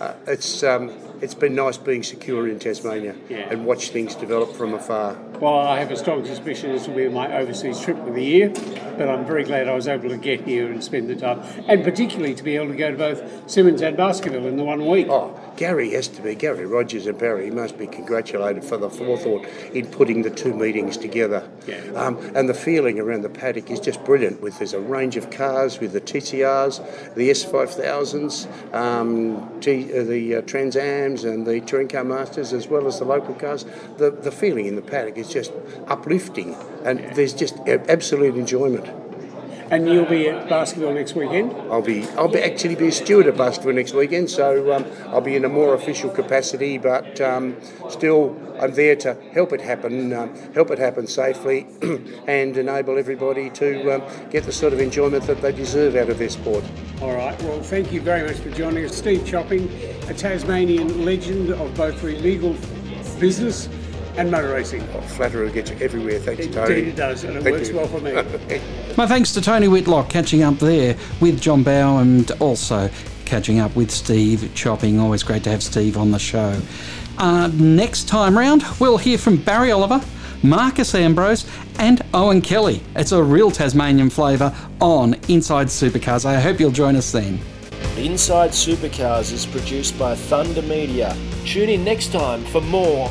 uh, 0.00 0.14
it's 0.26 0.62
um, 0.62 0.90
it's 1.22 1.34
been 1.34 1.54
nice 1.54 1.78
being 1.78 2.02
secure 2.02 2.46
in 2.48 2.58
Tasmania 2.58 3.14
Yeah. 3.30 3.48
and 3.50 3.64
watch 3.64 3.90
things 3.90 4.14
develop 4.14 4.52
from 4.54 4.74
afar. 4.74 5.16
Well, 5.40 5.58
I 5.58 5.78
have 5.78 5.90
a 5.90 5.96
strong 5.96 6.24
suspicion 6.26 6.72
this 6.72 6.86
will 6.86 6.96
be 6.96 7.08
my 7.08 7.34
overseas 7.38 7.80
trip 7.80 7.96
of 8.06 8.14
the 8.14 8.22
year, 8.24 8.50
but 8.98 9.08
I'm 9.08 9.24
very 9.24 9.44
glad 9.44 9.68
I 9.68 9.74
was 9.74 9.88
able 9.88 10.08
to 10.10 10.16
get 10.18 10.42
here 10.42 10.70
and 10.70 10.82
spend 10.84 11.08
the 11.08 11.16
time, 11.16 11.40
and 11.68 11.82
particularly 11.84 12.34
to 12.34 12.42
be 12.44 12.56
able 12.56 12.68
to 12.68 12.76
go 12.76 12.90
to 12.90 12.96
both 12.96 13.22
Symmons 13.46 13.80
and 13.80 13.96
Baskerville 13.96 14.46
in 14.46 14.56
the 14.56 14.64
one 14.64 14.86
week. 14.86 15.08
Oh, 15.08 15.38
Gary 15.56 15.90
has 15.92 16.08
to 16.08 16.22
be 16.22 16.34
Gary 16.34 16.66
Rogers 16.66 17.06
and 17.06 17.18
Barry 17.18 17.50
must 17.50 17.78
be 17.78 17.86
congratulated 17.86 18.64
for 18.64 18.76
the 18.76 18.90
forethought 18.90 19.46
in 19.72 19.86
putting 19.86 20.22
the 20.22 20.30
two 20.30 20.54
meetings 20.54 20.96
together. 20.96 21.48
Yeah. 21.66 21.80
Um, 21.94 22.18
and 22.34 22.48
the 22.48 22.54
feeling 22.54 23.00
around 23.00 23.22
the 23.22 23.28
paddock 23.28 23.70
is 23.70 23.80
just 23.80 24.04
brilliant. 24.04 24.40
With 24.40 24.58
there's 24.58 24.74
a 24.74 24.80
range 24.80 25.16
of 25.16 25.30
cars 25.30 25.80
with 25.80 25.92
the 25.92 26.00
TCRs, 26.00 27.14
the 27.14 27.30
S5000s, 27.30 28.74
um, 28.74 29.36
uh, 29.36 29.60
the 29.60 30.36
uh, 30.36 30.42
Trans 30.42 30.76
Ams, 30.76 31.24
and 31.24 31.46
the 31.46 31.60
Touring 31.60 31.88
Car 31.88 32.04
Masters, 32.04 32.52
as 32.52 32.68
well 32.68 32.86
as 32.86 32.98
the 32.98 33.04
local 33.04 33.34
cars. 33.34 33.64
The 33.96 34.10
the 34.10 34.32
feeling 34.32 34.66
in 34.66 34.76
the 34.76 34.82
paddock 34.82 35.16
is 35.16 35.28
just 35.28 35.52
uplifting, 35.88 36.54
and 36.84 37.00
there's 37.14 37.34
just 37.34 37.58
absolute 37.66 38.36
enjoyment. 38.36 39.05
And 39.70 39.88
you'll 39.88 40.06
be 40.06 40.28
at 40.28 40.48
Baskerville 40.48 40.94
next 40.94 41.14
weekend. 41.16 41.52
I'll 41.72 41.82
be 41.82 42.06
I'll 42.10 42.28
be 42.28 42.38
actually 42.38 42.76
be 42.76 42.88
a 42.88 42.92
steward 42.92 43.26
at 43.26 43.36
Baskerville 43.36 43.74
next 43.74 43.94
weekend, 43.94 44.30
so 44.30 44.72
um, 44.72 44.84
I'll 45.08 45.20
be 45.20 45.34
in 45.34 45.44
a 45.44 45.48
more 45.48 45.74
official 45.74 46.08
capacity, 46.08 46.78
but 46.78 47.20
um, 47.20 47.56
still 47.88 48.36
I'm 48.60 48.72
there 48.74 48.94
to 48.96 49.14
help 49.32 49.52
it 49.52 49.60
happen, 49.60 50.12
um, 50.12 50.34
help 50.52 50.70
it 50.70 50.78
happen 50.78 51.06
safely, 51.06 51.66
and 52.28 52.56
enable 52.56 52.96
everybody 52.96 53.50
to 53.50 53.96
um, 53.96 54.30
get 54.30 54.44
the 54.44 54.52
sort 54.52 54.72
of 54.72 54.80
enjoyment 54.80 55.26
that 55.26 55.42
they 55.42 55.52
deserve 55.52 55.96
out 55.96 56.10
of 56.10 56.18
their 56.18 56.30
sport. 56.30 56.64
All 57.02 57.14
right. 57.14 57.40
Well, 57.42 57.60
thank 57.62 57.92
you 57.92 58.00
very 58.00 58.26
much 58.26 58.36
for 58.36 58.50
joining 58.50 58.84
us, 58.84 58.96
Steve 58.96 59.26
Chopping, 59.26 59.68
a 60.08 60.14
Tasmanian 60.14 61.04
legend 61.04 61.50
of 61.50 61.74
both 61.74 62.00
the 62.00 62.16
legal 62.20 62.56
business 63.18 63.68
and 64.16 64.30
motor 64.30 64.52
racing. 64.52 64.82
Oh, 64.94 65.00
flatterer 65.00 65.48
gets 65.50 65.70
you 65.70 65.76
everywhere. 65.80 66.18
Thanks, 66.18 66.46
Tony. 66.46 66.74
Indeed 66.74 66.88
it 66.88 66.96
does, 66.96 67.24
and 67.24 67.36
it 67.36 67.42
Thank 67.42 67.56
works 67.56 67.68
you. 67.68 67.76
well 67.76 67.88
for 67.88 68.00
me. 68.00 68.12
My 68.96 69.06
thanks 69.06 69.32
to 69.32 69.40
Tony 69.40 69.68
Whitlock 69.68 70.08
catching 70.08 70.42
up 70.42 70.58
there 70.58 70.96
with 71.20 71.40
John 71.40 71.62
Bowe 71.62 71.98
and 71.98 72.30
also 72.40 72.90
catching 73.24 73.58
up 73.58 73.74
with 73.76 73.90
Steve 73.90 74.50
Chopping. 74.54 74.98
Always 74.98 75.22
great 75.22 75.44
to 75.44 75.50
have 75.50 75.62
Steve 75.62 75.96
on 75.96 76.10
the 76.10 76.18
show. 76.18 76.60
Uh, 77.18 77.48
next 77.54 78.08
time 78.08 78.36
round, 78.36 78.62
we'll 78.78 78.98
hear 78.98 79.18
from 79.18 79.36
Barry 79.36 79.70
Oliver, 79.72 80.00
Marcos 80.42 80.94
Ambrose, 80.94 81.46
and 81.78 82.02
Owen 82.14 82.40
Kelly. 82.40 82.82
It's 82.94 83.12
a 83.12 83.22
real 83.22 83.50
Tasmanian 83.50 84.10
flavour 84.10 84.54
on 84.80 85.14
Inside 85.28 85.68
Supercars. 85.68 86.24
I 86.24 86.40
hope 86.40 86.60
you'll 86.60 86.70
join 86.70 86.96
us 86.96 87.10
then. 87.12 87.38
Inside 87.96 88.50
Supercars 88.50 89.32
is 89.32 89.46
produced 89.46 89.98
by 89.98 90.14
Thunder 90.14 90.62
Media. 90.62 91.16
Tune 91.46 91.70
in 91.70 91.84
next 91.84 92.12
time 92.12 92.44
for 92.44 92.60
more, 92.60 93.10